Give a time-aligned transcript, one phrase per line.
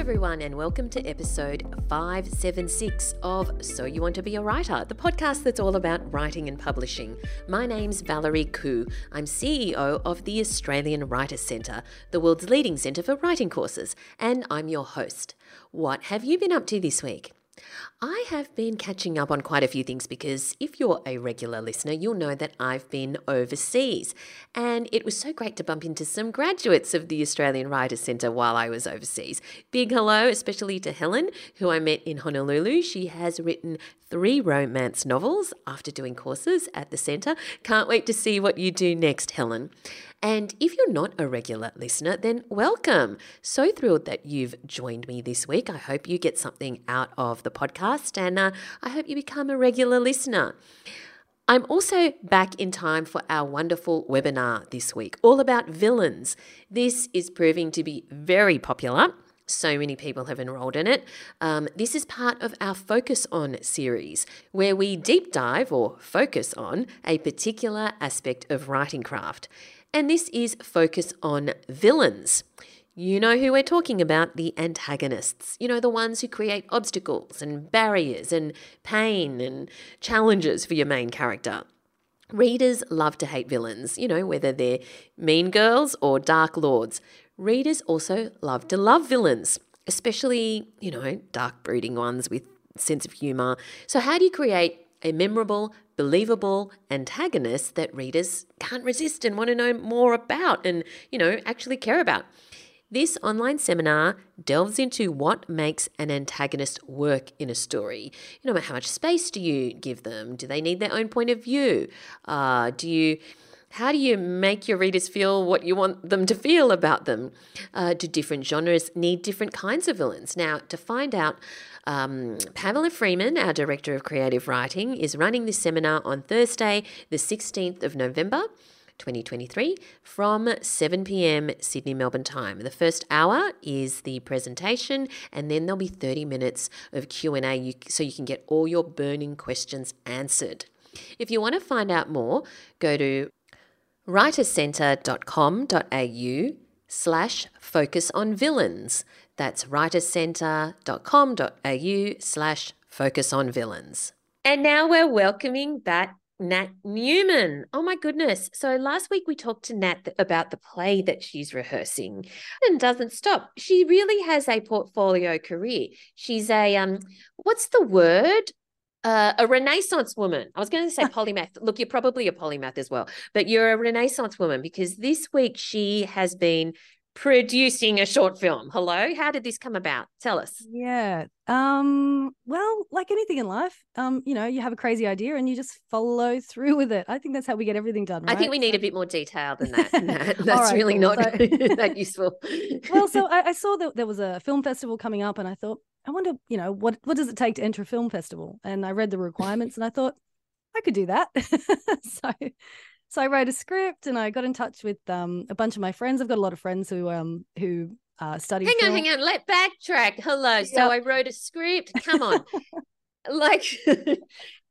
[0.00, 4.94] everyone, and welcome to episode 576 of So You Want to Be a Writer, the
[4.94, 7.18] podcast that's all about writing and publishing.
[7.48, 8.90] My name's Valerie Khoo.
[9.12, 11.82] I'm CEO of the Australian Writers Centre,
[12.12, 15.34] the world's leading centre for writing courses, and I'm your host.
[15.70, 17.32] What have you been up to this week?
[18.02, 21.60] I have been catching up on quite a few things because if you're a regular
[21.60, 24.14] listener, you'll know that I've been overseas.
[24.54, 28.30] And it was so great to bump into some graduates of the Australian Writers Centre
[28.30, 29.42] while I was overseas.
[29.70, 32.80] Big hello, especially to Helen, who I met in Honolulu.
[32.82, 33.76] She has written
[34.08, 37.36] three romance novels after doing courses at the centre.
[37.62, 39.70] Can't wait to see what you do next, Helen.
[40.22, 43.16] And if you're not a regular listener, then welcome.
[43.40, 45.70] So thrilled that you've joined me this week.
[45.70, 48.50] I hope you get something out of the podcast and uh,
[48.82, 50.56] I hope you become a regular listener.
[51.48, 56.36] I'm also back in time for our wonderful webinar this week, all about villains.
[56.70, 59.14] This is proving to be very popular.
[59.46, 61.02] So many people have enrolled in it.
[61.40, 66.54] Um, this is part of our Focus On series, where we deep dive or focus
[66.54, 69.48] on a particular aspect of writing craft.
[69.92, 72.44] And this is Focus On Villains.
[72.94, 75.56] You know who we're talking about the antagonists.
[75.58, 78.52] You know, the ones who create obstacles and barriers and
[78.84, 79.68] pain and
[80.00, 81.64] challenges for your main character.
[82.30, 84.78] Readers love to hate villains, you know, whether they're
[85.18, 87.00] mean girls or dark lords.
[87.36, 92.44] Readers also love to love villains, especially, you know, dark brooding ones with
[92.76, 93.56] sense of humour.
[93.88, 99.48] So, how do you create a memorable, believable antagonist that readers can't resist and want
[99.48, 102.24] to know more about and, you know, actually care about?
[102.92, 108.10] This online seminar delves into what makes an antagonist work in a story.
[108.42, 110.34] You know, how much space do you give them?
[110.34, 111.88] Do they need their own point of view?
[112.24, 113.18] Uh, do you
[113.74, 117.30] how do you make your readers feel what you want them to feel about them?
[117.72, 120.36] Uh, do different genres need different kinds of villains?
[120.36, 121.38] Now, to find out,
[121.86, 127.16] um, Pamela Freeman, our Director of Creative Writing, is running this seminar on Thursday, the
[127.16, 128.42] 16th of November.
[128.98, 131.50] 2023 from 7 p.m.
[131.58, 132.60] Sydney Melbourne time.
[132.60, 138.02] The first hour is the presentation and then there'll be 30 minutes of Q&A so
[138.02, 140.66] you can get all your burning questions answered.
[141.18, 142.42] If you want to find out more,
[142.78, 143.30] go to
[144.06, 146.56] writerscentre.com.au
[146.88, 149.04] slash focus on villains.
[149.40, 154.12] That's writerscentre.com.au slash focus on villains.
[154.44, 157.64] And now we're welcoming back Nat Newman.
[157.72, 158.50] Oh my goodness.
[158.52, 162.26] So last week we talked to Nat about the play that she's rehearsing
[162.68, 163.48] and doesn't stop.
[163.56, 165.88] She really has a portfolio career.
[166.14, 166.98] She's a um
[167.36, 168.52] what's the word?
[169.02, 170.48] uh, a Renaissance woman.
[170.54, 171.56] I was going to say polymath.
[171.60, 175.56] Look, you're probably a polymath as well, but you're a Renaissance woman because this week
[175.56, 176.74] she has been
[177.14, 178.70] producing a short film.
[178.70, 180.06] Hello, how did this come about?
[180.20, 180.64] Tell us.
[180.70, 181.26] Yeah.
[181.46, 185.48] Um well, like anything in life, um you know, you have a crazy idea and
[185.48, 187.06] you just follow through with it.
[187.08, 188.36] I think that's how we get everything done, right?
[188.36, 188.76] I think we need so...
[188.76, 189.90] a bit more detail than that.
[190.38, 191.02] that's right, really cool.
[191.02, 191.30] not so...
[191.76, 192.36] that useful.
[192.90, 195.54] well, so I, I saw that there was a film festival coming up and I
[195.54, 198.60] thought, I wonder, you know, what what does it take to enter a film festival?
[198.64, 200.14] And I read the requirements and I thought
[200.76, 201.28] I could do that.
[202.02, 202.30] so
[203.10, 205.82] so I wrote a script and I got in touch with um, a bunch of
[205.82, 206.20] my friends.
[206.20, 207.90] I've got a lot of friends who um who
[208.20, 208.64] uh, study.
[208.64, 208.92] Hang film.
[208.92, 209.20] on, hang on.
[209.20, 210.22] Let backtrack.
[210.22, 210.58] Hello.
[210.58, 210.66] Yep.
[210.66, 211.92] So I wrote a script.
[212.04, 212.44] Come on,
[213.30, 213.64] like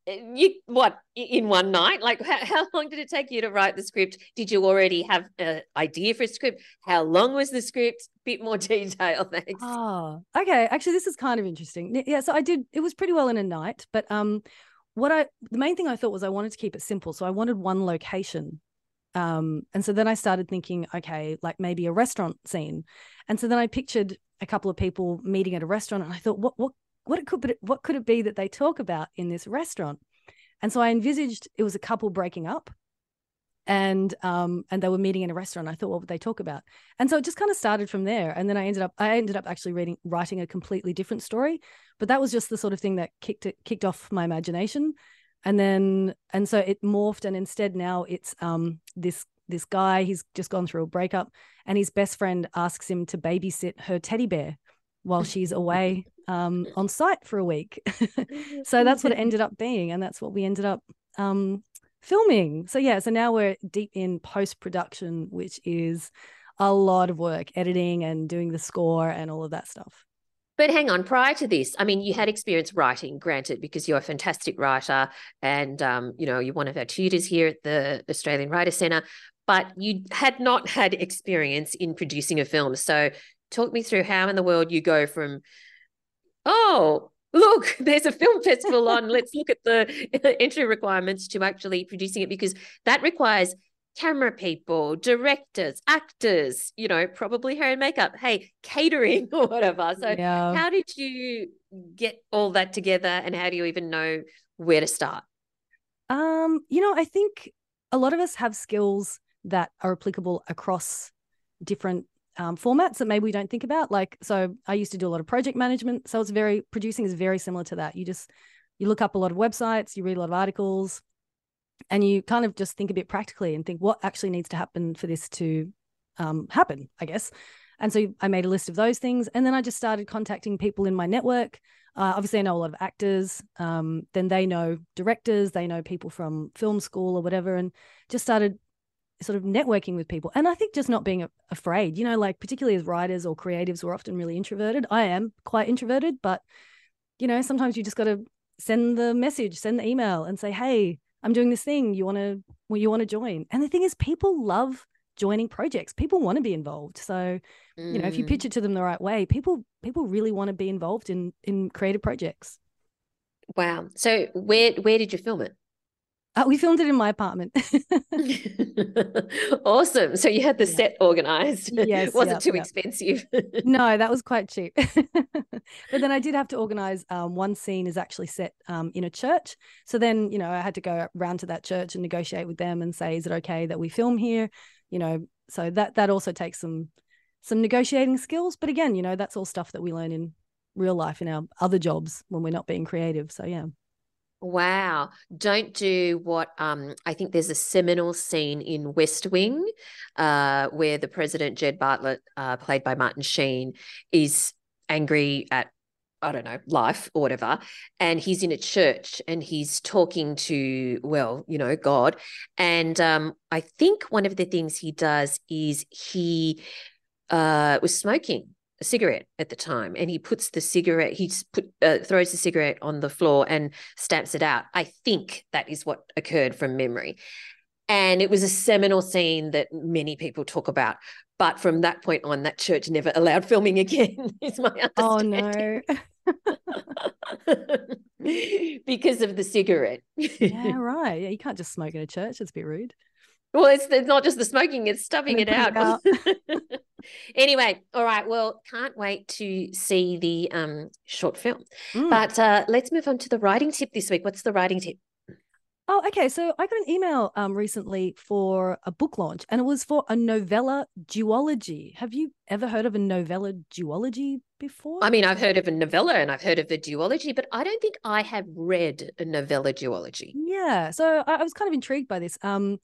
[0.07, 3.75] you what in one night like how, how long did it take you to write
[3.75, 7.61] the script did you already have an idea for a script how long was the
[7.61, 12.33] script bit more detail thanks oh okay actually this is kind of interesting yeah so
[12.33, 14.41] i did it was pretty well in a night but um
[14.99, 17.25] what i the main thing i thought was i wanted to keep it simple so
[17.25, 18.59] i wanted one location.
[19.15, 22.83] Um and so then i started thinking okay like maybe a restaurant scene.
[23.27, 26.17] And so then i pictured a couple of people meeting at a restaurant and i
[26.17, 26.73] thought what what
[27.05, 29.99] what it could what could it be that they talk about in this restaurant?
[30.61, 32.69] And so i envisaged it was a couple breaking up
[33.69, 36.39] and um and they were meeting in a restaurant i thought what would they talk
[36.39, 36.63] about
[36.97, 39.15] and so it just kind of started from there and then i ended up i
[39.15, 41.61] ended up actually reading writing a completely different story
[41.99, 44.93] but that was just the sort of thing that kicked it kicked off my imagination
[45.45, 50.25] and then and so it morphed and instead now it's um this this guy he's
[50.33, 51.31] just gone through a breakup
[51.67, 54.57] and his best friend asks him to babysit her teddy bear
[55.03, 57.81] while she's away um, on site for a week.
[58.63, 60.83] so that's what it ended up being, and that's what we ended up
[61.17, 61.63] um,
[62.01, 62.67] filming.
[62.67, 66.11] So yeah, so now we're deep in post production, which is
[66.57, 70.05] a lot of work, editing and doing the score and all of that stuff.
[70.57, 73.97] But hang on, prior to this, I mean, you had experience writing, granted, because you're
[73.97, 75.07] a fantastic writer,
[75.41, 79.03] and um, you know you're one of our tutors here at the Australian Writer Centre.
[79.47, 83.09] But you had not had experience in producing a film, so
[83.49, 85.39] talk me through how in the world you go from,
[86.45, 89.09] oh, look, there's a film festival on.
[89.09, 92.55] Let's look at the entry requirements to actually producing it because
[92.85, 93.55] that requires
[93.97, 99.95] camera people, directors, actors, you know, probably hair and makeup, hey, catering or whatever.
[99.99, 100.53] So, yeah.
[100.55, 101.49] how did you
[101.95, 104.23] get all that together and how do you even know
[104.57, 105.23] where to start?
[106.09, 107.51] Um, you know, I think
[107.91, 111.11] a lot of us have skills that are applicable across
[111.63, 112.05] different
[112.39, 113.91] um, formats that maybe we don't think about.
[113.91, 116.07] Like, so I used to do a lot of project management.
[116.07, 117.95] So it's very, producing is very similar to that.
[117.95, 118.31] You just,
[118.79, 121.01] you look up a lot of websites, you read a lot of articles,
[121.89, 124.57] and you kind of just think a bit practically and think what actually needs to
[124.57, 125.71] happen for this to
[126.17, 127.31] um, happen, I guess.
[127.79, 129.27] And so I made a list of those things.
[129.29, 131.59] And then I just started contacting people in my network.
[131.95, 133.41] Uh, obviously, I know a lot of actors.
[133.57, 137.71] Um, then they know directors, they know people from film school or whatever, and
[138.07, 138.59] just started
[139.21, 140.31] sort of networking with people.
[140.35, 143.83] And I think just not being afraid, you know, like particularly as writers or creatives,
[143.83, 144.85] we're often really introverted.
[144.89, 146.41] I am quite introverted, but,
[147.19, 148.25] you know, sometimes you just got to
[148.59, 151.93] send the message, send the email and say, hey, I'm doing this thing.
[151.93, 153.45] You want to, well, you want to join.
[153.51, 154.85] And the thing is, people love
[155.17, 155.93] joining projects.
[155.93, 156.97] People want to be involved.
[156.97, 157.39] So,
[157.77, 157.93] mm.
[157.93, 158.45] you know, if you pitch mm.
[158.45, 161.69] it to them the right way, people people really want to be involved in in
[161.69, 162.57] creative projects.
[163.55, 163.89] Wow.
[163.95, 165.55] So where where did you film it?
[166.39, 167.51] Uh, we filmed it in my apartment.
[169.65, 170.15] awesome.
[170.15, 170.75] So you had the yeah.
[170.75, 171.71] set organized.
[171.89, 172.13] Yes.
[172.13, 172.63] was yep, too yep.
[172.63, 173.25] expensive?
[173.63, 174.73] no, that was quite cheap.
[174.75, 179.03] but then I did have to organize um, one scene is actually set um, in
[179.03, 179.57] a church.
[179.85, 182.57] So then, you know, I had to go around to that church and negotiate with
[182.57, 184.49] them and say, is it okay that we film here?
[184.91, 186.89] You know, so that that also takes some
[187.41, 188.55] some negotiating skills.
[188.55, 190.33] But again, you know, that's all stuff that we learn in
[190.75, 193.31] real life in our other jobs when we're not being creative.
[193.31, 193.65] So yeah.
[194.41, 195.09] Wow.
[195.35, 199.69] Don't do what um, I think there's a seminal scene in West Wing
[200.15, 203.73] uh, where the president, Jed Bartlet, uh, played by Martin Sheen,
[204.13, 204.53] is
[204.87, 205.67] angry at,
[206.21, 207.59] I don't know, life or whatever.
[207.99, 212.15] And he's in a church and he's talking to, well, you know, God.
[212.57, 216.63] And um, I think one of the things he does is he
[217.29, 221.71] uh, was smoking a cigarette at the time and he puts the cigarette he put
[221.81, 224.65] uh, throws the cigarette on the floor and stamps it out.
[224.73, 227.17] I think that is what occurred from memory.
[227.87, 230.97] And it was a seminal scene that many people talk about
[231.37, 235.19] but from that point on that church never allowed filming again is my understanding oh
[235.19, 235.81] no.
[238.85, 240.01] because of the cigarette.
[240.15, 241.21] Yeah right.
[241.21, 242.41] Yeah you can't just smoke in a church.
[242.41, 242.93] It's a bit rude.
[243.53, 245.99] Well, it's, it's not just the smoking, it's stuffing it out.
[246.05, 246.81] It out.
[247.35, 248.27] Anyway, all right.
[248.27, 251.63] Well, can't wait to see the um, short film.
[251.93, 252.09] Mm.
[252.09, 254.23] But uh, let's move on to the writing tip this week.
[254.25, 254.97] What's the writing tip?
[255.91, 256.29] Oh, okay.
[256.29, 260.05] So I got an email um, recently for a book launch, and it was for
[260.07, 261.95] a novella duology.
[261.95, 264.99] Have you ever heard of a novella duology before?
[265.01, 267.63] I mean, I've heard of a novella and I've heard of a duology, but I
[267.63, 270.33] don't think I have read a novella duology.
[270.35, 270.91] Yeah.
[270.91, 272.37] So I, I was kind of intrigued by this.
[272.43, 272.77] Um,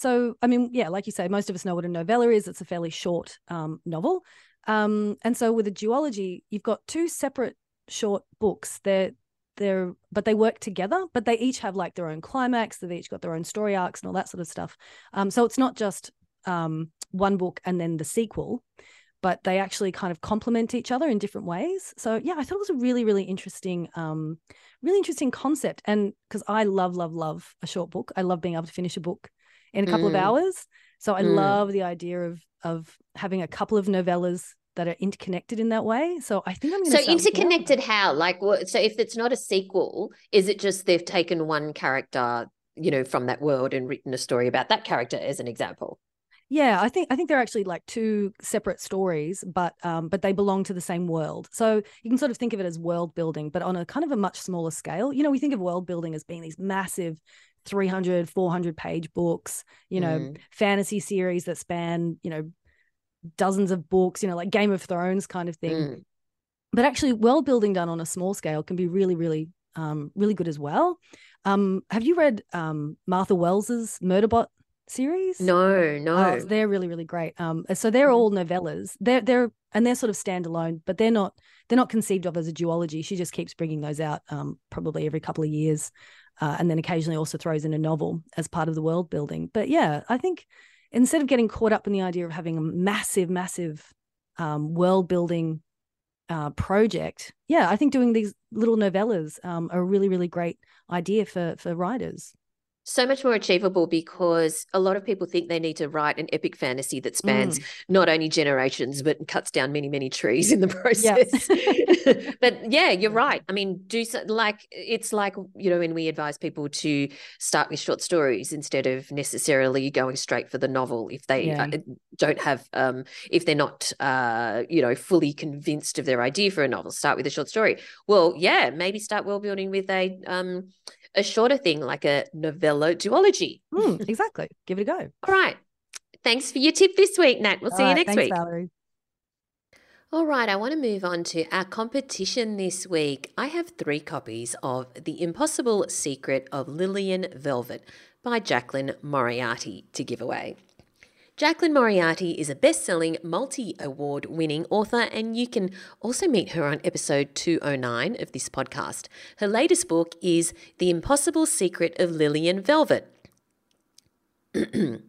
[0.00, 2.48] so, I mean, yeah, like you say, most of us know what a novella is.
[2.48, 4.24] It's a fairly short um, novel.
[4.66, 7.54] Um, and so with a duology, you've got two separate
[7.86, 8.80] short books.
[8.82, 9.10] They're
[9.58, 12.78] they're but they work together, but they each have like their own climax.
[12.78, 14.74] They've each got their own story arcs and all that sort of stuff.
[15.12, 16.12] Um, so it's not just
[16.46, 18.62] um, one book and then the sequel,
[19.20, 21.92] but they actually kind of complement each other in different ways.
[21.98, 24.38] So yeah, I thought it was a really, really interesting, um,
[24.80, 25.82] really interesting concept.
[25.84, 28.12] And because I love, love, love a short book.
[28.16, 29.28] I love being able to finish a book
[29.72, 30.10] in a couple mm.
[30.10, 30.66] of hours.
[30.98, 31.34] So I mm.
[31.34, 34.44] love the idea of of having a couple of novellas
[34.76, 36.18] that are interconnected in that way.
[36.20, 37.02] So I think I'm going to.
[37.02, 38.12] So interconnected how?
[38.12, 38.68] Like, what?
[38.68, 42.46] So if it's not a sequel, is it just they've taken one character,
[42.76, 45.98] you know, from that world and written a story about that character as an example?
[46.52, 50.32] Yeah, I think I think they're actually like two separate stories, but um, but they
[50.32, 51.48] belong to the same world.
[51.52, 54.04] So you can sort of think of it as world building, but on a kind
[54.04, 55.12] of a much smaller scale.
[55.12, 57.16] You know, we think of world building as being these massive
[57.66, 60.36] 300 400 page books you know mm.
[60.50, 62.50] fantasy series that span you know
[63.36, 66.04] dozens of books you know like game of thrones kind of thing mm.
[66.72, 70.34] but actually world building done on a small scale can be really really um, really
[70.34, 70.98] good as well
[71.44, 74.46] um, have you read um, martha wells's murderbot
[74.90, 78.14] series no no oh, they're really really great um, so they're mm.
[78.14, 81.32] all novellas they're they're and they're sort of standalone but they're not
[81.68, 85.06] they're not conceived of as a duology she just keeps bringing those out um, probably
[85.06, 85.92] every couple of years
[86.40, 89.50] uh, and then occasionally also throws in a novel as part of the world building.
[89.52, 90.46] But yeah, I think
[90.90, 93.84] instead of getting caught up in the idea of having a massive, massive
[94.38, 95.60] um, world building
[96.28, 100.58] uh, project, yeah, I think doing these little novellas um, are a really, really great
[100.90, 102.32] idea for for writers.
[102.84, 106.26] So much more achievable because a lot of people think they need to write an
[106.32, 107.64] epic fantasy that spans mm.
[107.88, 111.48] not only generations but cuts down many many trees in the process
[112.40, 116.08] but yeah you're right i mean do so, like it's like you know when we
[116.08, 117.08] advise people to
[117.38, 121.66] start with short stories instead of necessarily going straight for the novel if they yeah.
[121.72, 121.78] uh,
[122.16, 126.64] don't have um if they're not uh you know fully convinced of their idea for
[126.64, 130.18] a novel start with a short story well yeah maybe start world building with a
[130.26, 130.68] um
[131.14, 133.60] a shorter thing like a novella duology.
[133.72, 134.48] Mm, exactly.
[134.66, 134.98] Give it a go.
[135.28, 135.56] All right.
[136.22, 137.60] Thanks for your tip this week, Nat.
[137.62, 138.34] We'll All see right, you next thanks, week.
[138.34, 138.70] Valerie.
[140.12, 143.32] All right, I want to move on to our competition this week.
[143.38, 147.88] I have three copies of The Impossible Secret of Lillian Velvet
[148.24, 150.56] by Jaclyn Moriarty to give away.
[151.40, 155.70] Jaclyn Moriarty is a best selling, multi award winning author, and you can
[156.02, 159.08] also meet her on episode 209 of this podcast.
[159.38, 163.30] Her latest book is The Impossible Secret of Lillian Velvet.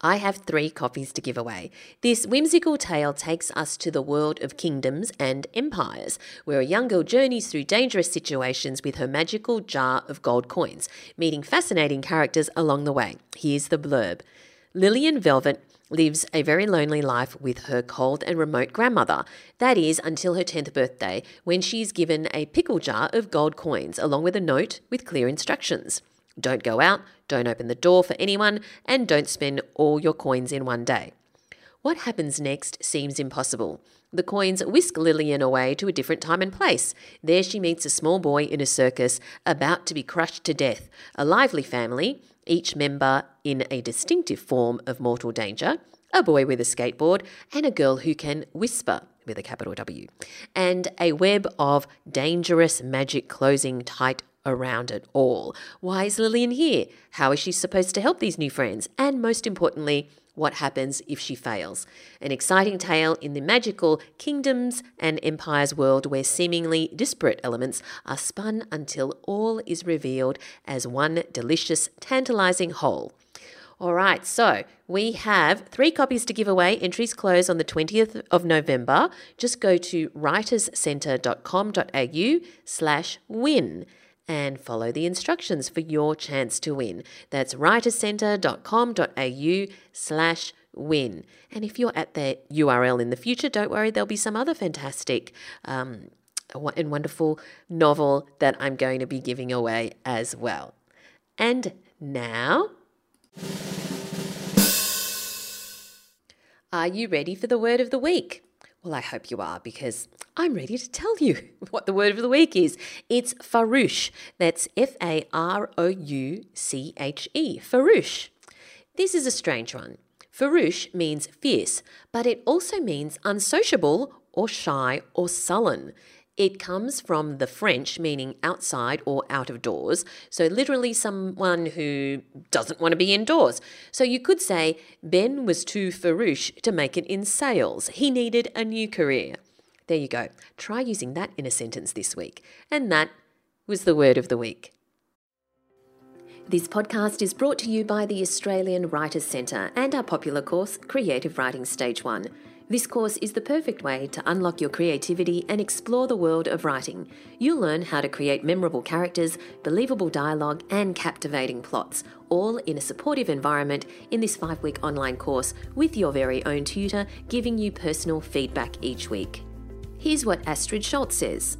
[0.00, 1.70] I have three copies to give away.
[2.00, 6.88] This whimsical tale takes us to the world of kingdoms and empires, where a young
[6.88, 12.50] girl journeys through dangerous situations with her magical jar of gold coins, meeting fascinating characters
[12.56, 13.18] along the way.
[13.36, 14.22] Here's the blurb.
[14.72, 19.24] Lillian Velvet lives a very lonely life with her cold and remote grandmother.
[19.58, 23.56] That is until her 10th birthday, when she is given a pickle jar of gold
[23.56, 26.02] coins along with a note with clear instructions.
[26.38, 30.52] Don't go out, don't open the door for anyone, and don't spend all your coins
[30.52, 31.14] in one day.
[31.82, 33.80] What happens next seems impossible.
[34.12, 36.94] The coins whisk Lillian away to a different time and place.
[37.24, 40.88] There she meets a small boy in a circus about to be crushed to death,
[41.16, 45.78] a lively family, each member in a distinctive form of mortal danger,
[46.12, 47.22] a boy with a skateboard,
[47.54, 50.08] and a girl who can whisper with a capital W,
[50.54, 55.54] and a web of dangerous magic closing tight around it all.
[55.80, 56.86] Why is Lillian here?
[57.12, 58.88] How is she supposed to help these new friends?
[58.98, 61.86] And most importantly, what happens if she fails.
[62.20, 68.18] An exciting tale in the magical kingdoms and empires world where seemingly disparate elements are
[68.18, 73.12] spun until all is revealed as one delicious, tantalizing whole.
[73.80, 76.76] All right, so we have three copies to give away.
[76.76, 79.08] Entries close on the 20th of November.
[79.38, 83.86] Just go to writerscentre.com.au slash win
[84.28, 87.02] and follow the instructions for your chance to win.
[87.30, 91.24] That's writerscentre.com.au slash win.
[91.50, 94.54] And if you're at that URL in the future, don't worry, there'll be some other
[94.54, 95.32] fantastic
[95.64, 96.08] um,
[96.76, 100.74] and wonderful novel that I'm going to be giving away as well.
[101.38, 102.70] And now,
[106.72, 108.44] are you ready for the word of the week?
[108.82, 110.08] Well, I hope you are because
[110.38, 112.78] I'm ready to tell you what the word of the week is.
[113.10, 114.10] It's farouche.
[114.38, 117.58] That's F A R O U C H E.
[117.58, 118.30] Farouche.
[118.96, 119.98] This is a strange one.
[120.32, 125.92] Farouche means fierce, but it also means unsociable or shy or sullen.
[126.40, 132.22] It comes from the French meaning outside or out of doors, so literally someone who
[132.50, 133.60] doesn't want to be indoors.
[133.92, 137.88] So you could say Ben was too farouche to make it in sales.
[137.88, 139.34] He needed a new career.
[139.86, 140.28] There you go.
[140.56, 142.42] Try using that in a sentence this week.
[142.70, 143.10] And that
[143.66, 144.72] was the word of the week.
[146.48, 150.78] This podcast is brought to you by the Australian Writers Centre and our popular course,
[150.78, 152.28] Creative Writing Stage 1.
[152.70, 156.64] This course is the perfect way to unlock your creativity and explore the world of
[156.64, 157.10] writing.
[157.36, 162.80] You'll learn how to create memorable characters, believable dialogue, and captivating plots, all in a
[162.80, 167.72] supportive environment in this five week online course with your very own tutor giving you
[167.72, 169.42] personal feedback each week.
[169.98, 171.56] Here's what Astrid Schultz says.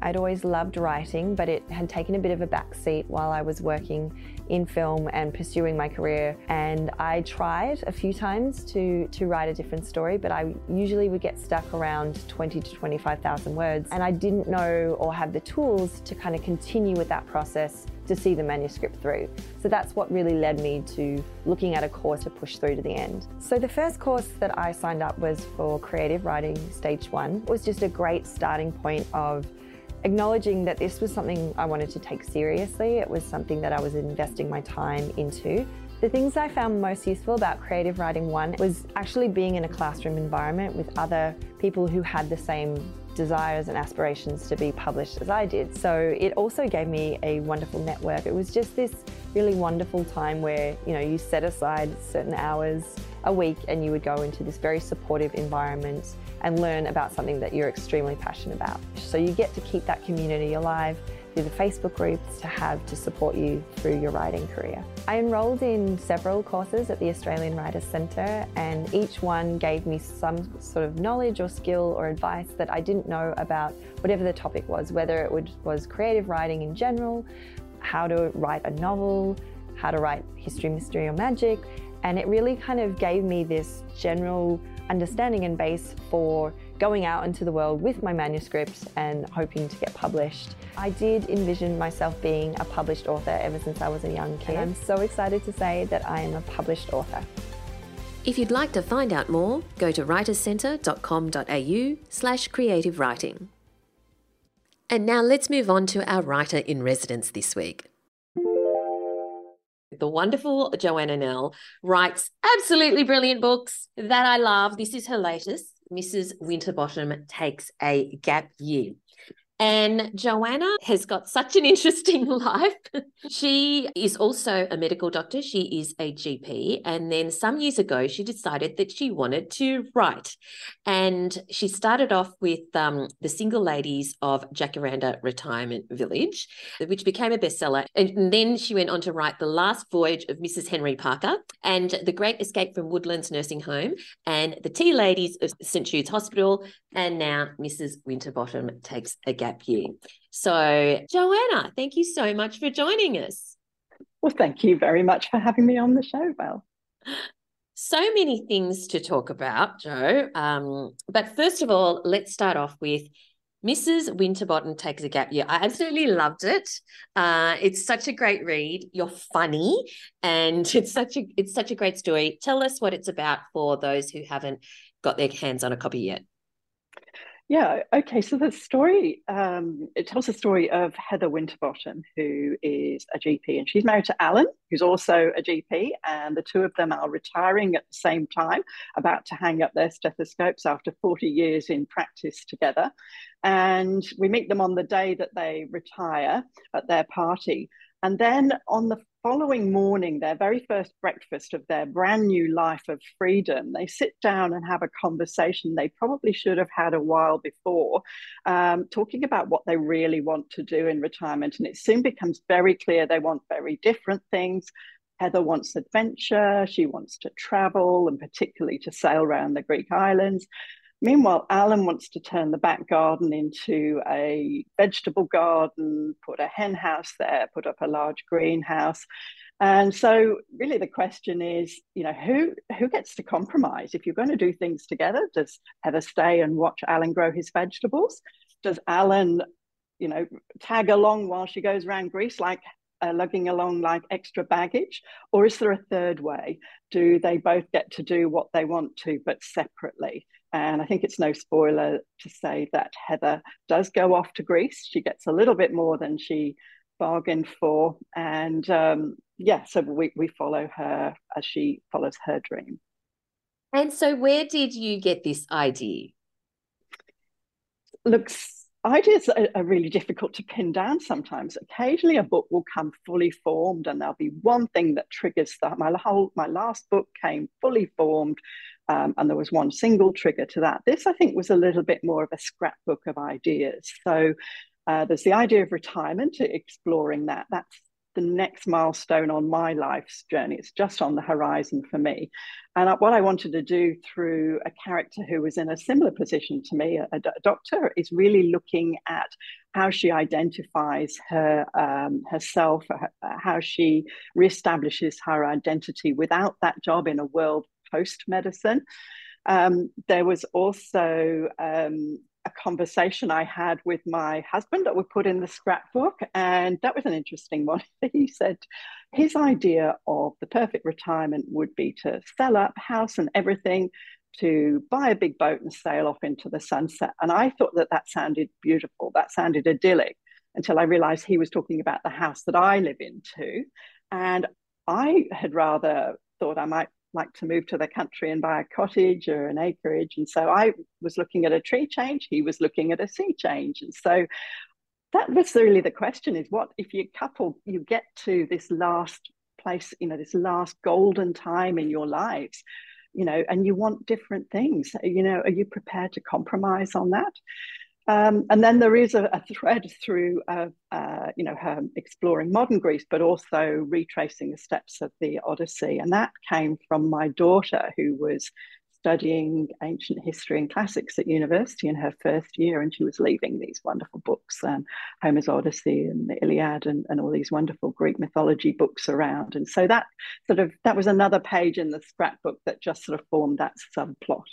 [0.00, 3.42] I'd always loved writing, but it had taken a bit of a backseat while I
[3.42, 4.18] was working
[4.48, 6.36] in film and pursuing my career.
[6.48, 11.08] And I tried a few times to, to write a different story, but I usually
[11.08, 13.88] would get stuck around 20 to 25,000 words.
[13.90, 17.86] And I didn't know or have the tools to kind of continue with that process
[18.06, 19.28] to see the manuscript through.
[19.62, 22.82] So that's what really led me to looking at a course to push through to
[22.82, 23.26] the end.
[23.38, 27.36] So the first course that I signed up was for creative writing stage one.
[27.36, 29.46] It was just a great starting point of
[30.04, 32.98] acknowledging that this was something I wanted to take seriously.
[32.98, 35.66] It was something that I was investing my time into.
[36.00, 39.68] The things I found most useful about Creative Writing 1 was actually being in a
[39.68, 42.76] classroom environment with other people who had the same
[43.14, 45.74] desires and aspirations to be published as I did.
[45.78, 48.26] So it also gave me a wonderful network.
[48.26, 48.92] It was just this
[49.34, 52.82] really wonderful time where, you know, you set aside certain hours
[53.24, 57.40] a week and you would go into this very supportive environment and learn about something
[57.40, 58.78] that you're extremely passionate about.
[58.96, 60.96] So you get to keep that community alive
[61.32, 64.84] through the Facebook groups to have to support you through your writing career.
[65.08, 69.98] I enrolled in several courses at the Australian Writers Centre, and each one gave me
[69.98, 74.32] some sort of knowledge or skill or advice that I didn't know about whatever the
[74.32, 75.32] topic was, whether it
[75.64, 77.24] was creative writing in general,
[77.80, 79.36] how to write a novel,
[79.76, 81.58] how to write history, mystery, or magic.
[82.04, 84.60] And it really kind of gave me this general
[84.90, 89.76] understanding and base for going out into the world with my manuscript and hoping to
[89.76, 90.54] get published.
[90.76, 94.56] I did envision myself being a published author ever since I was a young kid.
[94.56, 97.24] And I'm so excited to say that I am a published author.
[98.24, 103.48] If you'd like to find out more, go to writerscentre.com.au slash creative writing.
[104.88, 107.86] And now let's move on to our writer in residence this week.
[109.98, 114.76] The wonderful Joanna Nell writes absolutely brilliant books that I love.
[114.76, 115.66] This is her latest.
[115.92, 116.32] Mrs.
[116.40, 118.94] Winterbottom takes a gap year.
[119.60, 122.74] And Joanna has got such an interesting life.
[123.30, 125.42] she is also a medical doctor.
[125.42, 126.80] She is a GP.
[126.84, 130.36] And then some years ago, she decided that she wanted to write.
[130.84, 136.48] And she started off with um, The Single Ladies of Jacaranda Retirement Village,
[136.84, 137.86] which became a bestseller.
[137.94, 140.66] And then she went on to write The Last Voyage of Mrs.
[140.66, 143.94] Henry Parker and The Great Escape from Woodlands Nursing Home
[144.26, 145.86] and The Tea Ladies of St.
[145.86, 146.64] Jude's Hospital.
[146.92, 147.94] And now Mrs.
[148.04, 149.88] Winterbottom takes a gap year.
[150.30, 153.56] So, Joanna, thank you so much for joining us.
[154.22, 156.64] Well, thank you very much for having me on the show, Val.
[157.76, 160.28] So many things to talk about, Joe.
[160.36, 163.02] Um, but first of all, let's start off with
[163.66, 164.16] Mrs.
[164.16, 165.44] Winterbottom takes a gap year.
[165.48, 166.68] I absolutely loved it.
[167.16, 168.88] Uh, it's such a great read.
[168.92, 169.84] You're funny,
[170.22, 172.38] and it's such a it's such a great story.
[172.40, 174.60] Tell us what it's about for those who haven't
[175.02, 176.22] got their hands on a copy yet.
[177.48, 178.22] Yeah, okay.
[178.22, 183.58] So the story, um, it tells the story of Heather Winterbottom, who is a GP,
[183.58, 187.10] and she's married to Alan, who's also a GP, and the two of them are
[187.10, 188.62] retiring at the same time,
[188.96, 192.90] about to hang up their stethoscopes after 40 years in practice together.
[193.42, 197.68] And we meet them on the day that they retire at their party.
[198.02, 202.82] And then on the following morning, their very first breakfast of their brand new life
[202.90, 207.00] of freedom, they sit down and have a conversation they probably should have had a
[207.00, 208.02] while before,
[208.44, 211.56] um, talking about what they really want to do in retirement.
[211.58, 214.66] And it soon becomes very clear they want very different things.
[215.18, 220.46] Heather wants adventure, she wants to travel, and particularly to sail around the Greek islands.
[221.02, 226.74] Meanwhile, Alan wants to turn the back garden into a vegetable garden, put a hen
[226.74, 229.04] house there, put up a large greenhouse.
[229.60, 233.94] And so really the question is, you know, who who gets to compromise?
[233.94, 237.50] If you're going to do things together, does Heather stay and watch Alan grow his
[237.52, 238.20] vegetables?
[238.62, 239.42] Does Alan,
[239.98, 240.26] you know,
[240.60, 242.60] tag along while she goes around Greece like
[243.00, 245.02] uh, lugging along like extra baggage?
[245.32, 246.58] Or is there a third way?
[246.90, 250.26] Do they both get to do what they want to, but separately?
[250.54, 254.86] And I think it's no spoiler to say that Heather does go off to Greece.
[254.88, 256.54] She gets a little bit more than she
[256.96, 257.96] bargained for.
[258.14, 262.78] And um, yeah, so we, we follow her as she follows her dream.
[263.72, 266.10] And so, where did you get this idea?
[268.04, 271.56] Looks ideas are, are, really difficult to pin down sometimes.
[271.60, 275.78] Occasionally, a book will come fully formed, and there'll be one thing that triggers that.
[275.78, 278.38] My whole my last book came fully formed,
[278.88, 280.82] um, and there was one single trigger to that.
[280.86, 283.90] This, I think, was a little bit more of a scrapbook of ideas.
[284.06, 284.34] So
[284.86, 287.46] uh, there's the idea of retirement, exploring that.
[287.50, 287.80] That's
[288.14, 290.56] the next milestone on my life's journey.
[290.56, 292.30] It's just on the horizon for me.
[292.76, 296.62] And what I wanted to do through a character who was in a similar position
[296.66, 299.28] to me, a, a doctor, is really looking at
[299.72, 302.84] how she identifies her um, herself,
[303.22, 304.04] how she
[304.38, 308.82] reestablishes her identity without that job in a world post medicine.
[309.46, 315.26] Um, there was also um, a conversation I had with my husband that we put
[315.26, 317.82] in the scrapbook, and that was an interesting one.
[318.12, 318.58] he said
[319.12, 323.90] his idea of the perfect retirement would be to sell up house and everything,
[324.40, 327.12] to buy a big boat and sail off into the sunset.
[327.20, 330.16] And I thought that that sounded beautiful, that sounded idyllic,
[330.54, 333.64] until I realized he was talking about the house that I live in too.
[334.10, 334.46] And
[334.86, 338.64] I had rather thought I might like to move to the country and buy a
[338.64, 340.14] cottage or an acreage.
[340.16, 343.34] And so I was looking at a tree change, he was looking at a sea
[343.38, 343.82] change.
[343.82, 344.26] And so
[345.12, 349.20] that was really the question is what if you couple, you get to this last
[349.60, 352.62] place, you know, this last golden time in your lives,
[353.12, 357.10] you know, and you want different things, you know, are you prepared to compromise on
[357.10, 357.32] that?
[358.06, 362.52] Um, and then there is a, a thread through, uh, uh, you know, her exploring
[362.52, 365.98] modern Greece, but also retracing the steps of the Odyssey.
[365.98, 368.50] And that came from my daughter, who was
[369.04, 373.58] studying ancient history and classics at university in her first year, and she was leaving
[373.58, 374.82] these wonderful books, um,
[375.22, 379.56] Homer's Odyssey and the Iliad, and, and all these wonderful Greek mythology books around.
[379.56, 380.06] And so that
[380.46, 383.74] sort of that was another page in the scrapbook that just sort of formed that
[383.96, 384.44] subplot.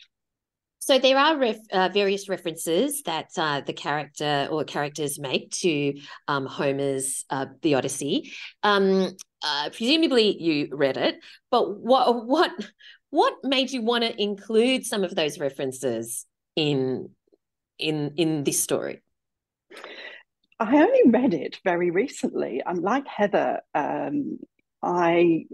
[0.81, 5.93] So there are ref, uh, various references that uh, the character or characters make to
[6.27, 8.33] um, Homer's uh, The Odyssey.
[8.63, 11.19] Um, uh, presumably, you read it,
[11.51, 12.51] but what what
[13.11, 17.11] what made you want to include some of those references in
[17.77, 19.03] in in this story?
[20.59, 22.63] I only read it very recently.
[22.65, 23.61] I'm like Heather.
[23.75, 24.39] Um,
[24.81, 25.45] I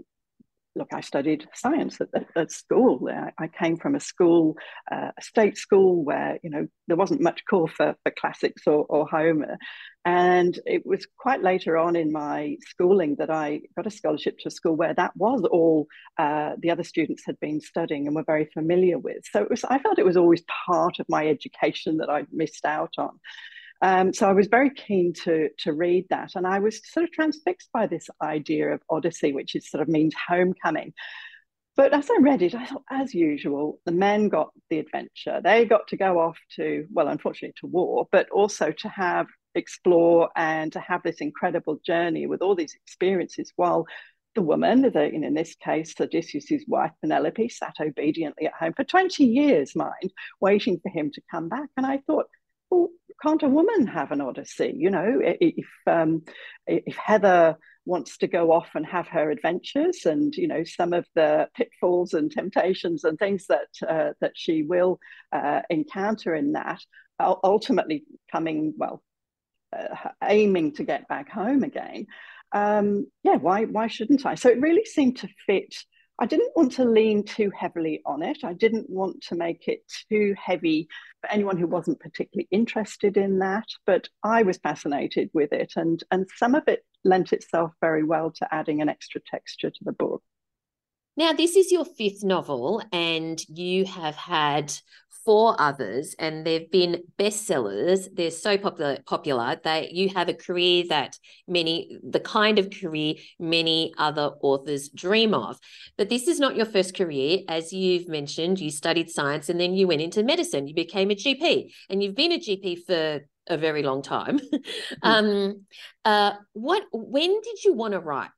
[0.78, 3.08] look, I studied science at, at, at school.
[3.38, 4.56] I, came from a school,
[4.90, 8.86] uh, a state school where you know there wasn't much call for, for classics or,
[8.88, 9.58] or Homer,
[10.04, 14.48] and it was quite later on in my schooling that I got a scholarship to
[14.48, 15.86] a school where that was all
[16.18, 19.24] uh, the other students had been studying and were very familiar with.
[19.30, 22.64] So it was, I felt it was always part of my education that I'd missed
[22.64, 23.18] out on.
[23.80, 26.32] Um, so I was very keen to, to read that.
[26.34, 29.88] And I was sort of transfixed by this idea of Odyssey, which is sort of
[29.88, 30.92] means homecoming.
[31.76, 35.40] But as I read it, I thought, as usual, the men got the adventure.
[35.42, 40.28] They got to go off to, well, unfortunately, to war, but also to have explore
[40.36, 43.86] and to have this incredible journey with all these experiences while
[44.34, 49.24] the woman, the, in this case, Odysseus' wife Penelope, sat obediently at home for 20
[49.24, 51.68] years, mind, waiting for him to come back.
[51.76, 52.26] And I thought,
[52.70, 52.88] well,
[53.22, 54.72] can't a woman have an odyssey?
[54.76, 56.22] You know, if um,
[56.66, 61.06] if Heather wants to go off and have her adventures, and you know some of
[61.14, 64.98] the pitfalls and temptations and things that uh, that she will
[65.32, 66.80] uh, encounter in that,
[67.20, 69.02] ultimately coming well,
[69.76, 72.06] uh, aiming to get back home again.
[72.52, 74.36] Um, yeah, why why shouldn't I?
[74.36, 75.74] So it really seemed to fit
[76.20, 78.38] I didn't want to lean too heavily on it.
[78.42, 80.88] I didn't want to make it too heavy
[81.20, 83.66] for anyone who wasn't particularly interested in that.
[83.86, 88.32] But I was fascinated with it, and and some of it lent itself very well
[88.32, 90.22] to adding an extra texture to the book.
[91.18, 94.72] Now, this is your fifth novel, and you have had
[95.24, 98.06] four others, and they've been bestsellers.
[98.14, 103.14] They're so popular, popular that you have a career that many, the kind of career
[103.40, 105.58] many other authors dream of.
[105.96, 108.60] But this is not your first career, as you've mentioned.
[108.60, 110.68] You studied science, and then you went into medicine.
[110.68, 114.38] You became a GP, and you've been a GP for a very long time.
[115.02, 115.08] Hmm.
[115.08, 115.66] um,
[116.04, 116.84] uh, what?
[116.92, 118.30] When did you want to write?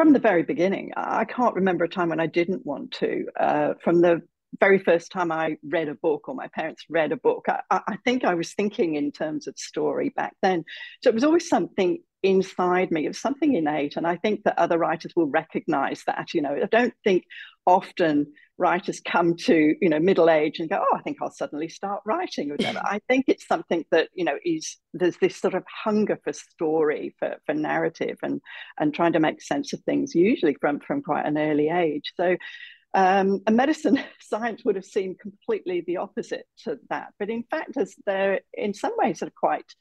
[0.00, 0.90] From the very beginning.
[0.96, 3.26] I can't remember a time when I didn't want to.
[3.38, 4.22] Uh, from the
[4.58, 7.98] very first time I read a book or my parents read a book, I, I,
[8.02, 10.64] think I was thinking in terms of story back then.
[11.02, 13.96] So it was always something inside me, was something innate.
[13.96, 16.34] And I think that other writers will recognize that.
[16.34, 17.24] You know, I don't think
[17.66, 18.26] often
[18.60, 22.02] writers come to you know middle age and go oh i think i'll suddenly start
[22.04, 25.64] writing or whatever i think it's something that you know is there's this sort of
[25.84, 28.40] hunger for story for, for narrative and
[28.78, 32.36] and trying to make sense of things usually from from quite an early age so
[32.92, 37.76] um, and medicine science would have seemed completely the opposite to that but in fact
[37.78, 39.74] as they're in some ways are quite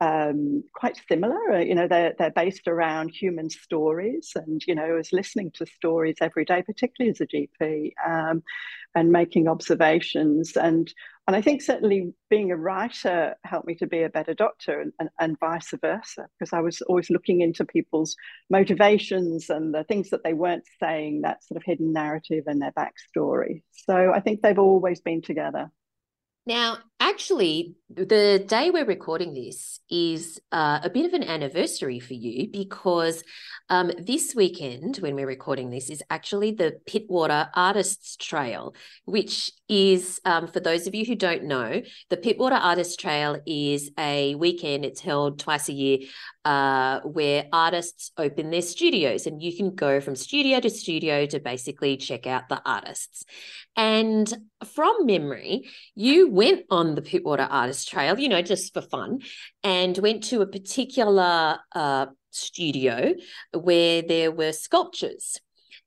[0.00, 1.52] um, quite similar.
[1.52, 5.50] Uh, you know, they're they're based around human stories, and you know, I was listening
[5.52, 8.42] to stories every day, particularly as a GP, um,
[8.94, 10.56] and making observations.
[10.56, 10.92] and
[11.26, 14.92] And I think certainly being a writer helped me to be a better doctor, and,
[15.00, 18.16] and, and vice versa, because I was always looking into people's
[18.50, 22.72] motivations and the things that they weren't saying, that sort of hidden narrative and their
[22.72, 23.62] backstory.
[23.72, 25.70] So I think they've always been together.
[26.46, 32.14] Now, actually, the day we're recording this is uh, a bit of an anniversary for
[32.14, 33.22] you because
[33.68, 40.20] um, this weekend, when we're recording this, is actually the Pittwater Artists Trail, which is,
[40.24, 44.84] um, for those of you who don't know, the Pittwater Artists Trail is a weekend.
[44.84, 45.98] It's held twice a year
[46.44, 51.40] uh, where artists open their studios, and you can go from studio to studio to
[51.40, 53.24] basically check out the artists.
[53.76, 54.32] And
[54.64, 59.20] from memory, you went on the Pittwater Artist Trail, you know, just for fun,
[59.62, 63.14] and went to a particular uh, studio
[63.52, 65.38] where there were sculptures.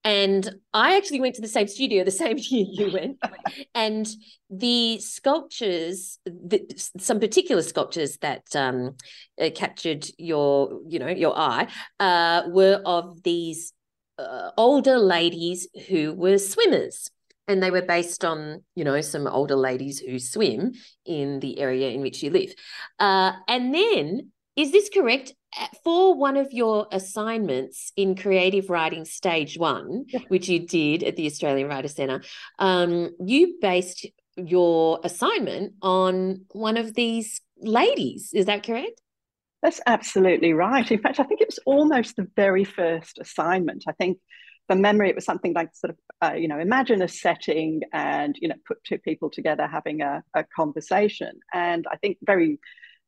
[0.04, 3.20] And I actually went to the same studio the same year you went.
[3.76, 4.08] and
[4.50, 6.62] the sculptures, the,
[6.98, 8.96] some particular sculptures that um,
[9.42, 11.68] uh, captured your, you know, your eye,
[12.00, 13.74] uh, were of these
[14.18, 17.10] uh, older ladies who were swimmers
[17.50, 20.74] and they were based on you know some older ladies who swim
[21.06, 22.54] in the area in which you live.
[23.00, 25.34] Uh, and then, is this correct?
[25.84, 30.20] For one of your assignments in creative writing stage one, yeah.
[30.28, 32.22] which you did at the Australian Writer Centre,
[32.60, 34.06] um, you based
[34.38, 38.30] your assignment on one of these ladies.
[38.34, 39.02] Is that correct?
[39.62, 40.90] That's absolutely right.
[40.90, 43.86] In fact, I think it was almost the very first assignment.
[43.88, 44.20] I think
[44.70, 48.36] from memory, it was something like sort of, uh, you know, imagine a setting and,
[48.40, 51.40] you know, put two people together having a, a conversation.
[51.52, 52.60] And I think very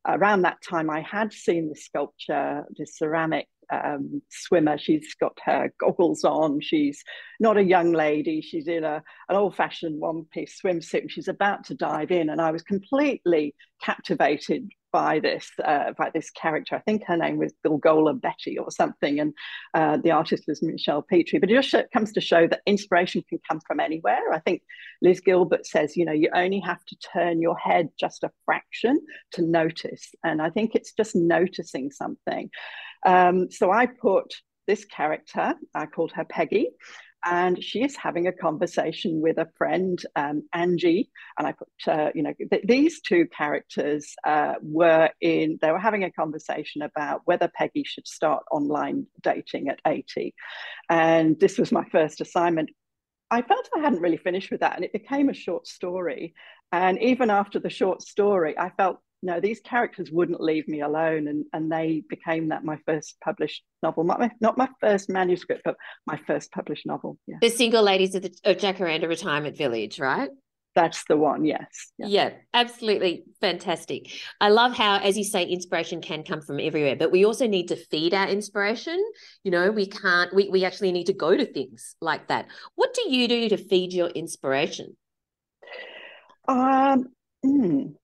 [0.08, 4.80] around that time, I had seen the sculpture, the ceramic um, swimmer.
[4.80, 6.62] She's got her goggles on.
[6.62, 7.04] She's
[7.40, 8.42] not a young lady.
[8.42, 11.12] She's in a, an old fashioned one piece swimsuit.
[11.12, 12.32] She's about to dive in.
[12.32, 16.76] And I was completely captivated by this uh, by this character.
[16.76, 19.34] I think her name was Bilgola Betty or something, and
[19.74, 21.40] uh, the artist was Michelle Petrie.
[21.40, 24.32] But it just comes to show that inspiration can come from anywhere.
[24.34, 24.62] I think
[25.02, 29.00] Liz Gilbert says, you know, you only have to turn your head just a fraction
[29.34, 32.50] to notice, and I think it's just noticing something.
[33.06, 34.34] Um, so I put
[34.68, 36.70] this character, I called her Peggy,
[37.24, 41.12] and she is having a conversation with a friend, um, Angie.
[41.38, 45.80] And I put, uh, you know, th- these two characters uh, were in, they were
[45.80, 50.34] having a conversation about whether Peggy should start online dating at 80.
[50.90, 52.70] And this was my first assignment.
[53.30, 56.34] I felt I hadn't really finished with that, and it became a short story.
[56.72, 61.28] And even after the short story, I felt no, these characters wouldn't leave me alone,
[61.28, 65.62] and and they became that my first published novel, not my, not my first manuscript,
[65.64, 65.76] but
[66.08, 67.18] my first published novel.
[67.28, 70.30] Yeah, the single ladies of the of Jacaranda Retirement Village, right?
[70.74, 71.44] That's the one.
[71.44, 71.92] Yes.
[71.98, 72.08] Yeah.
[72.08, 74.10] yeah, absolutely fantastic.
[74.40, 77.68] I love how, as you say, inspiration can come from everywhere, but we also need
[77.68, 79.04] to feed our inspiration.
[79.44, 80.34] You know, we can't.
[80.34, 82.48] We we actually need to go to things like that.
[82.76, 84.98] What do you do to feed your inspiration?
[86.48, 87.10] Um.
[87.46, 87.96] Mm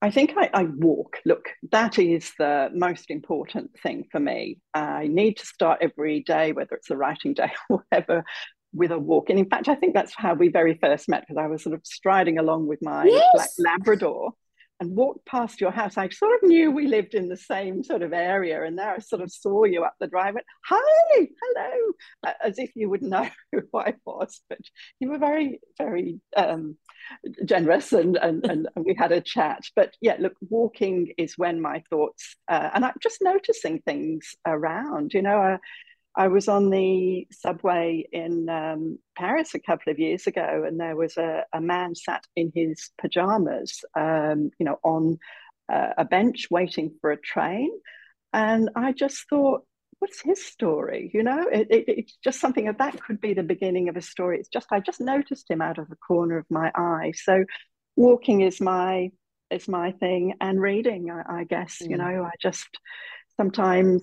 [0.00, 1.18] I think I, I, walk.
[1.24, 4.60] Look, that is the most important thing for me.
[4.72, 8.24] I need to start every day, whether it's a writing day or whatever,
[8.72, 9.30] with a walk.
[9.30, 11.74] And in fact, I think that's how we very first met because I was sort
[11.74, 13.24] of striding along with my yes.
[13.34, 14.32] black Labrador
[14.80, 15.96] and walked past your house.
[15.96, 18.98] I sort of knew we lived in the same sort of area, and there I
[18.98, 20.34] sort of saw you up the drive.
[20.34, 24.40] Went, Hi, hello, as if you would know who I was.
[24.48, 24.60] But
[25.00, 26.76] you were very, very um,
[27.44, 29.62] generous, and, and and we had a chat.
[29.74, 35.12] But yeah, look, walking is when my thoughts, uh, and I'm just noticing things around.
[35.14, 35.58] You know, uh,
[36.18, 40.96] I was on the subway in um, Paris a couple of years ago, and there
[40.96, 45.18] was a, a man sat in his pajamas, um, you know, on
[45.72, 47.70] uh, a bench waiting for a train.
[48.32, 49.62] And I just thought,
[50.00, 51.08] what's his story?
[51.14, 54.02] You know, it, it, it's just something that that could be the beginning of a
[54.02, 54.40] story.
[54.40, 57.12] It's just I just noticed him out of the corner of my eye.
[57.14, 57.44] So,
[57.94, 59.12] walking is my
[59.52, 61.78] is my thing, and reading, I, I guess.
[61.80, 61.90] Mm.
[61.90, 62.68] You know, I just
[63.36, 64.02] sometimes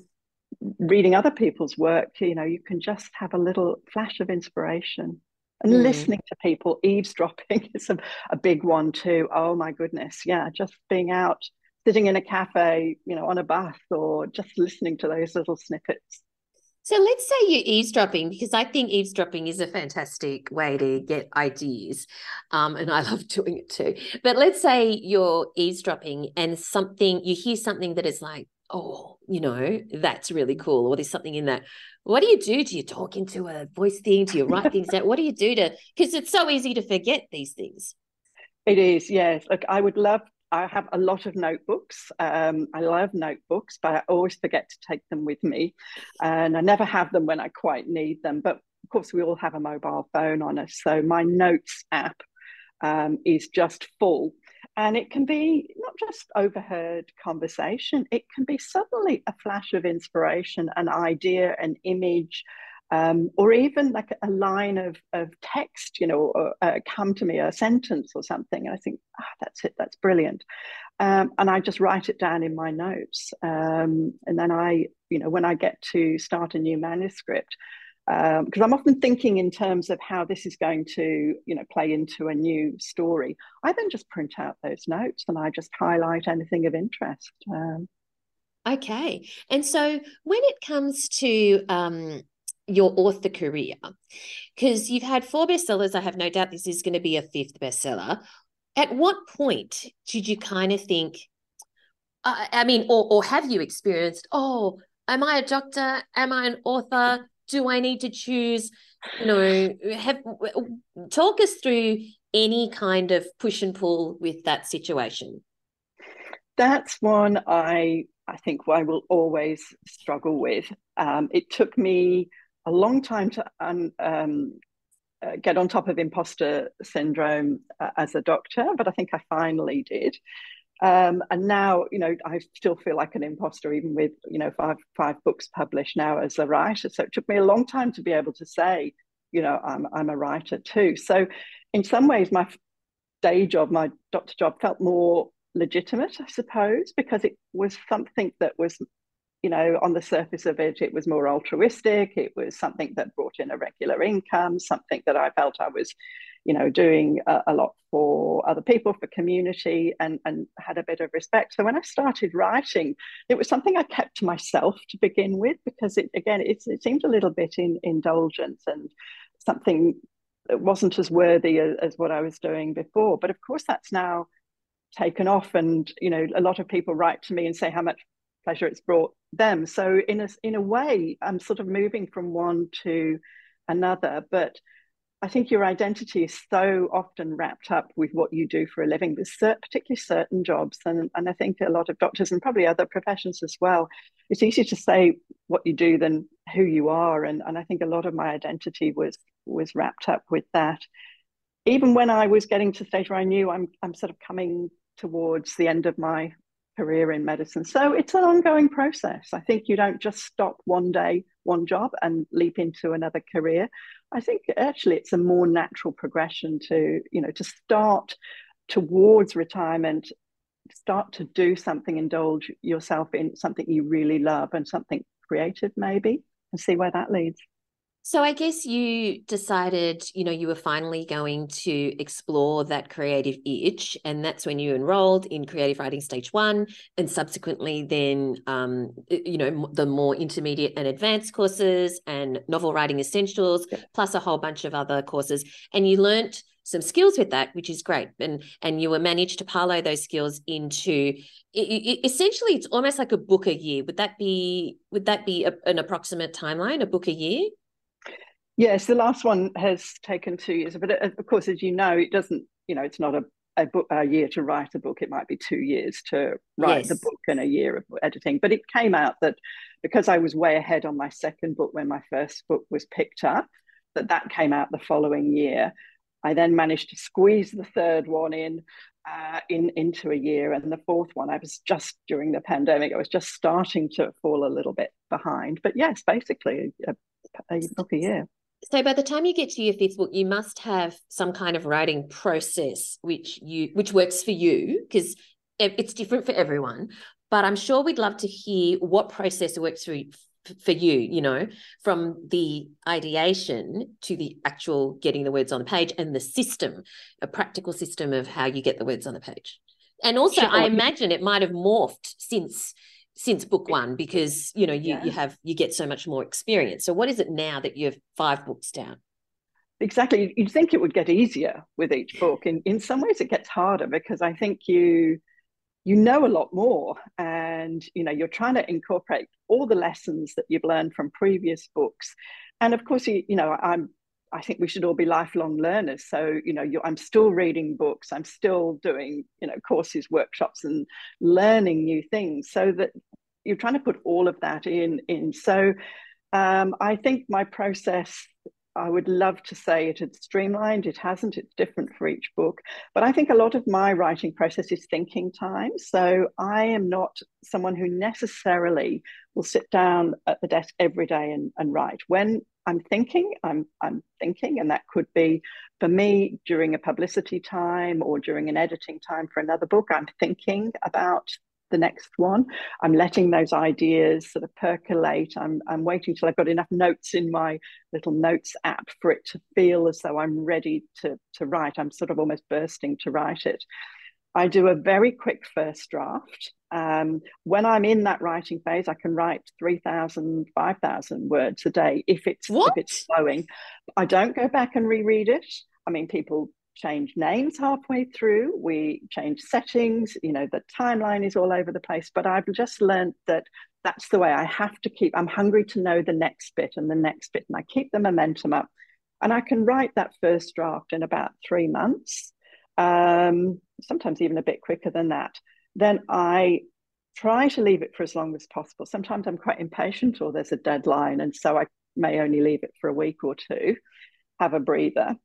[0.79, 5.21] reading other people's work, you know, you can just have a little flash of inspiration.
[5.63, 5.83] And mm.
[5.83, 7.97] listening to people, eavesdropping is a,
[8.29, 9.29] a big one too.
[9.33, 10.21] Oh my goodness.
[10.25, 11.41] Yeah, just being out,
[11.87, 15.57] sitting in a cafe, you know, on a bus or just listening to those little
[15.57, 16.21] snippets.
[16.85, 21.29] So let's say you're eavesdropping, because I think eavesdropping is a fantastic way to get
[21.35, 22.05] ideas.
[22.51, 23.95] Um, and I love doing it too.
[24.23, 29.39] But let's say you're eavesdropping and something, you hear something that is like, oh, you
[29.39, 31.63] know, that's really cool, or there's something in that.
[32.03, 32.63] What do you do?
[32.63, 34.25] Do you talk into a voice thing?
[34.25, 35.05] Do you write things out?
[35.05, 37.95] What do you do to, because it's so easy to forget these things.
[38.65, 39.45] It is, yes.
[39.49, 42.11] Look, I would love, I have a lot of notebooks.
[42.19, 45.75] Um, I love notebooks, but I always forget to take them with me.
[46.21, 48.41] And I never have them when I quite need them.
[48.41, 50.79] But of course, we all have a mobile phone on us.
[50.83, 52.17] So my notes app
[52.81, 54.33] um, is just full
[54.77, 59.85] and it can be not just overheard conversation, it can be suddenly a flash of
[59.85, 62.43] inspiration, an idea, an image,
[62.91, 67.25] um, or even like a line of, of text, you know, or, uh, come to
[67.25, 68.67] me, a sentence or something.
[68.67, 70.43] And I think, ah, oh, that's it, that's brilliant.
[70.99, 73.33] Um, and I just write it down in my notes.
[73.41, 77.55] Um, and then I, you know, when I get to start a new manuscript,
[78.07, 81.63] because um, I'm often thinking in terms of how this is going to, you know,
[81.71, 83.35] play into a new story.
[83.63, 87.31] I then just print out those notes and I just highlight anything of interest.
[87.51, 87.89] Um,
[88.67, 92.21] okay, and so when it comes to um,
[92.67, 93.75] your author career,
[94.55, 97.23] because you've had four bestsellers, I have no doubt this is going to be a
[97.23, 98.21] fifth bestseller.
[98.75, 101.17] At what point did you kind of think?
[102.23, 104.27] Uh, I mean, or or have you experienced?
[104.31, 106.03] Oh, am I a doctor?
[106.15, 107.27] Am I an author?
[107.47, 108.71] Do I need to choose?
[109.19, 110.17] You know, have
[111.11, 111.99] talk us through
[112.33, 115.41] any kind of push and pull with that situation.
[116.57, 120.65] That's one I I think I will always struggle with.
[120.97, 122.29] Um, it took me
[122.65, 124.59] a long time to um, um,
[125.25, 129.21] uh, get on top of imposter syndrome uh, as a doctor, but I think I
[129.29, 130.17] finally did.
[130.81, 134.51] Um, and now, you know, I still feel like an imposter, even with you know
[134.57, 136.89] five five books published now as a writer.
[136.89, 138.93] So it took me a long time to be able to say,
[139.31, 140.95] you know, I'm I'm a writer too.
[140.97, 141.27] So,
[141.73, 142.47] in some ways, my
[143.21, 148.53] day job, my doctor job, felt more legitimate, I suppose, because it was something that
[148.57, 148.77] was
[149.45, 152.13] you know, on the surface of it, it was more altruistic.
[152.17, 155.93] It was something that brought in a regular income, something that I felt I was,
[156.45, 160.83] you know, doing a, a, lot for other people, for community, and, and had a
[160.83, 161.55] bit of respect.
[161.55, 162.95] So when I started writing,
[163.27, 166.83] it was something I kept to myself to begin with, because it, again, it, it
[166.83, 168.89] seemed a little bit in, indulgent and
[169.45, 169.95] something
[170.47, 173.17] that wasn't as worthy as, as what I was doing before.
[173.17, 174.27] But of course, that's now
[174.95, 177.81] taken off and you know a lot of people write to me and say how
[177.81, 177.99] much
[178.45, 179.65] pleasure it's brought them.
[179.65, 183.19] So in a in a way, I'm sort of moving from one to
[183.67, 184.55] another, but
[185.21, 188.87] I think your identity is so often wrapped up with what you do for a
[188.87, 189.15] living.
[189.15, 192.85] Cert, particularly certain jobs, and, and I think a lot of doctors and probably other
[192.85, 193.87] professions as well.
[194.29, 197.81] It's easier to say what you do than who you are, and, and I think
[197.81, 200.81] a lot of my identity was was wrapped up with that.
[201.65, 204.17] Even when I was getting to the stage where I knew I'm I'm sort of
[204.19, 206.33] coming towards the end of my
[206.77, 207.63] career in medicine.
[207.63, 209.29] So it's an ongoing process.
[209.33, 213.69] I think you don't just stop one day, one job, and leap into another career.
[214.13, 218.15] I think actually it's a more natural progression to, you know, to start
[218.67, 220.11] towards retirement,
[220.71, 226.23] start to do something, indulge yourself in something you really love and something creative, maybe,
[226.51, 227.39] and see where that leads.
[228.07, 233.37] So I guess you decided, you know, you were finally going to explore that creative
[233.43, 236.67] itch, and that's when you enrolled in creative writing stage one,
[236.99, 242.99] and subsequently then, um, you know, the more intermediate and advanced courses and novel writing
[242.99, 243.79] essentials, yeah.
[243.95, 247.71] plus a whole bunch of other courses, and you learnt some skills with that, which
[247.71, 252.53] is great, and and you were managed to parlay those skills into it, it, essentially
[252.53, 253.83] it's almost like a book a year.
[253.83, 257.49] Would that be would that be a, an approximate timeline, a book a year?
[258.57, 261.97] Yes, the last one has taken two years, but uh, of course, as you know,
[261.97, 262.45] it doesn't.
[262.67, 263.23] You know, it's not a
[263.57, 265.01] a book a year to write a book.
[265.01, 266.89] It might be two years to write yes.
[266.89, 268.39] the book and a year of editing.
[268.41, 269.35] But it came out that
[269.81, 273.23] because I was way ahead on my second book when my first book was picked
[273.23, 273.47] up,
[273.95, 275.73] that that came out the following year.
[276.23, 278.63] I then managed to squeeze the third one in
[279.09, 282.93] uh, in into a year, and the fourth one I was just during the pandemic.
[282.93, 285.59] I was just starting to fall a little bit behind.
[285.61, 286.95] But yes, basically a,
[287.49, 288.27] a book a year.
[288.71, 291.55] So by the time you get to your fifth book, you must have some kind
[291.55, 295.15] of writing process which you which works for you because
[295.59, 296.89] it's different for everyone.
[297.29, 300.11] But I'm sure we'd love to hear what process works for you,
[300.63, 301.47] for you, you know,
[301.83, 306.83] from the ideation to the actual getting the words on the page and the system,
[307.21, 309.59] a practical system of how you get the words on the page.
[310.03, 310.49] And also, sure.
[310.49, 312.73] I imagine it might have morphed since
[313.15, 315.03] since book one because you know you, yeah.
[315.03, 316.85] you have you get so much more experience.
[316.85, 318.97] So what is it now that you have five books down?
[319.79, 320.33] Exactly.
[320.37, 322.45] You'd think it would get easier with each book.
[322.45, 325.19] In in some ways it gets harder because i think you
[325.83, 330.33] you know a lot more and you know you're trying to incorporate all the lessons
[330.35, 332.15] that you've learned from previous books.
[332.61, 333.89] And of course you, you know i'm
[334.35, 336.03] I think we should all be lifelong learners.
[336.09, 340.85] So, you know, I'm still reading books, I'm still doing, you know, courses, workshops, and
[341.21, 342.51] learning new things.
[342.51, 342.91] So that
[343.45, 344.99] you're trying to put all of that in.
[345.07, 345.73] In so,
[346.33, 348.27] um, I think my process.
[348.77, 350.85] I would love to say it had streamlined.
[350.85, 351.37] It hasn't.
[351.37, 352.59] It's different for each book.
[352.93, 355.71] But I think a lot of my writing process is thinking time.
[355.77, 359.01] So I am not someone who necessarily
[359.33, 362.01] will sit down at the desk every day and, and write.
[362.09, 365.41] When I'm thinking, I'm I'm thinking, and that could be
[365.79, 369.87] for me during a publicity time or during an editing time for another book.
[369.91, 371.27] I'm thinking about
[371.71, 372.45] the next one.
[372.81, 375.33] I'm letting those ideas sort of percolate.
[375.37, 377.59] I'm I'm waiting till I've got enough notes in my
[377.93, 381.73] little notes app for it to feel as though I'm ready to to write.
[381.77, 383.63] I'm sort of almost bursting to write it.
[384.35, 386.51] I do a very quick first draft.
[386.69, 392.03] Um, when I'm in that writing phase, I can write 3,000, 5,000 words a day
[392.05, 393.47] if it's, if it's flowing.
[393.95, 395.45] I don't go back and reread it.
[395.87, 401.37] I mean, people change names halfway through, we change settings, you know, the timeline is
[401.37, 402.11] all over the place.
[402.13, 403.45] But I've just learned that
[403.85, 405.15] that's the way I have to keep.
[405.15, 407.99] I'm hungry to know the next bit and the next bit, and I keep the
[407.99, 408.67] momentum up.
[409.21, 412.33] And I can write that first draft in about three months,
[412.77, 415.35] um, sometimes even a bit quicker than that.
[415.75, 416.61] Then I
[417.15, 418.85] try to leave it for as long as possible.
[418.85, 421.65] Sometimes I'm quite impatient or there's a deadline, and so I
[421.95, 423.77] may only leave it for a week or two,
[424.39, 425.15] have a breather.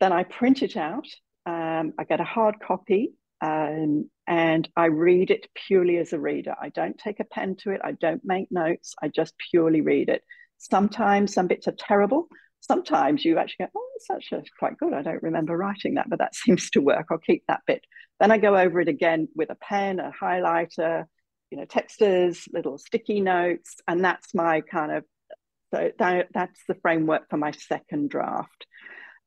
[0.00, 1.06] Then I print it out.
[1.44, 6.54] Um, I get a hard copy um, and I read it purely as a reader.
[6.60, 7.80] I don't take a pen to it.
[7.84, 8.94] I don't make notes.
[9.00, 10.22] I just purely read it.
[10.58, 12.28] Sometimes some bits are terrible.
[12.66, 14.92] Sometimes you actually go, oh, that's actually quite good.
[14.92, 17.06] I don't remember writing that, but that seems to work.
[17.10, 17.84] I'll keep that bit.
[18.20, 21.04] Then I go over it again with a pen, a highlighter,
[21.50, 25.04] you know, texters, little sticky notes, and that's my kind of
[25.74, 28.66] so that, that's the framework for my second draft.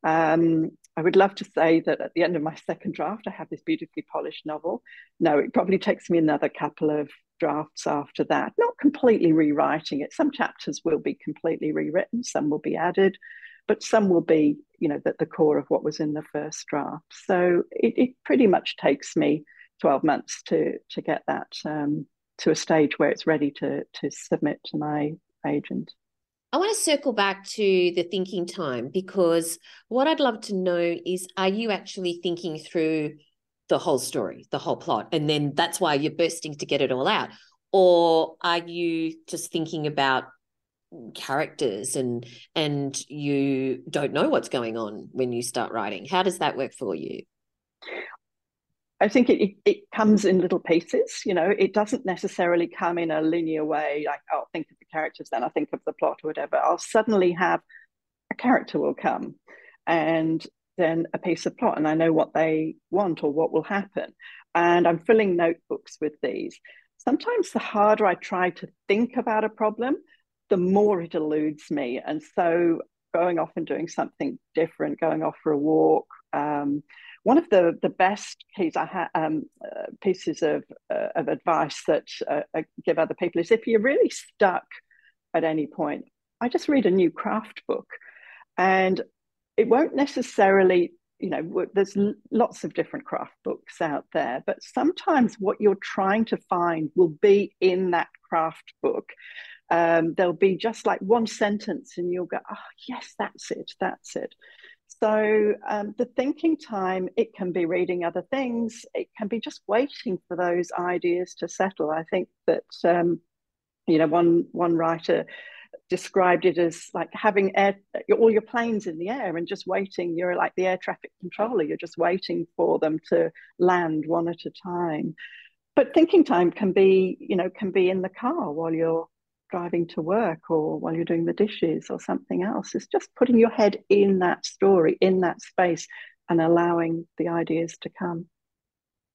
[0.03, 3.31] Um, I would love to say that at the end of my second draft, I
[3.31, 4.81] have this beautifully polished novel.
[5.19, 7.09] No, it probably takes me another couple of
[7.39, 10.13] drafts after that, not completely rewriting it.
[10.13, 13.17] Some chapters will be completely rewritten, some will be added,
[13.67, 16.65] but some will be, you know, at the core of what was in the first
[16.67, 17.05] draft.
[17.11, 19.43] So it, it pretty much takes me
[19.81, 22.05] 12 months to, to get that um,
[22.39, 25.11] to a stage where it's ready to, to submit to my
[25.47, 25.91] agent.
[26.51, 30.95] I want to circle back to the thinking time because what I'd love to know
[31.05, 33.17] is are you actually thinking through
[33.69, 36.91] the whole story, the whole plot, and then that's why you're bursting to get it
[36.91, 37.29] all out?
[37.71, 40.25] Or are you just thinking about
[41.13, 46.05] characters and and you don't know what's going on when you start writing?
[46.05, 47.21] How does that work for you?
[49.01, 51.21] I think it, it, comes in little pieces.
[51.25, 54.85] You know, it doesn't necessarily come in a linear way, like, oh, think of the
[54.91, 56.57] characters, then I think of the plot or whatever.
[56.57, 57.61] I'll suddenly have
[58.29, 59.35] a character will come
[59.87, 60.45] and
[60.79, 64.13] then a piece of plot, and I know what they want or what will happen.
[64.55, 66.59] And I'm filling notebooks with these.
[66.97, 69.97] Sometimes the harder I try to think about a problem,
[70.49, 72.01] the more it eludes me.
[72.03, 72.81] And so
[73.13, 76.81] going off and doing something different, going off for a walk, um,
[77.23, 80.63] one of the, the best I ha- um, uh, pieces of,
[80.93, 84.65] uh, of advice that uh, I give other people is if you're really stuck
[85.33, 86.05] at any point,
[86.41, 87.87] I just read a new craft book.
[88.57, 89.01] And
[89.59, 91.97] it won't necessarily, you know, there's
[92.31, 97.13] lots of different craft books out there, but sometimes what you're trying to find will
[97.21, 99.09] be in that craft book.
[99.69, 104.15] Um, there'll be just like one sentence, and you'll go, oh, yes, that's it, that's
[104.15, 104.33] it.
[105.03, 108.85] So um, the thinking time, it can be reading other things.
[108.93, 111.91] It can be just waiting for those ideas to settle.
[111.91, 113.19] I think that um,
[113.87, 115.25] you know one one writer
[115.89, 117.77] described it as like having air
[118.17, 120.15] all your planes in the air and just waiting.
[120.17, 121.63] You're like the air traffic controller.
[121.63, 125.15] You're just waiting for them to land one at a time.
[125.75, 129.07] But thinking time can be you know can be in the car while you're
[129.49, 132.75] driving to work or while you're doing the dishes or something else.
[132.75, 135.87] It's just putting your head in that story, in that space,
[136.29, 138.27] and allowing the ideas to come.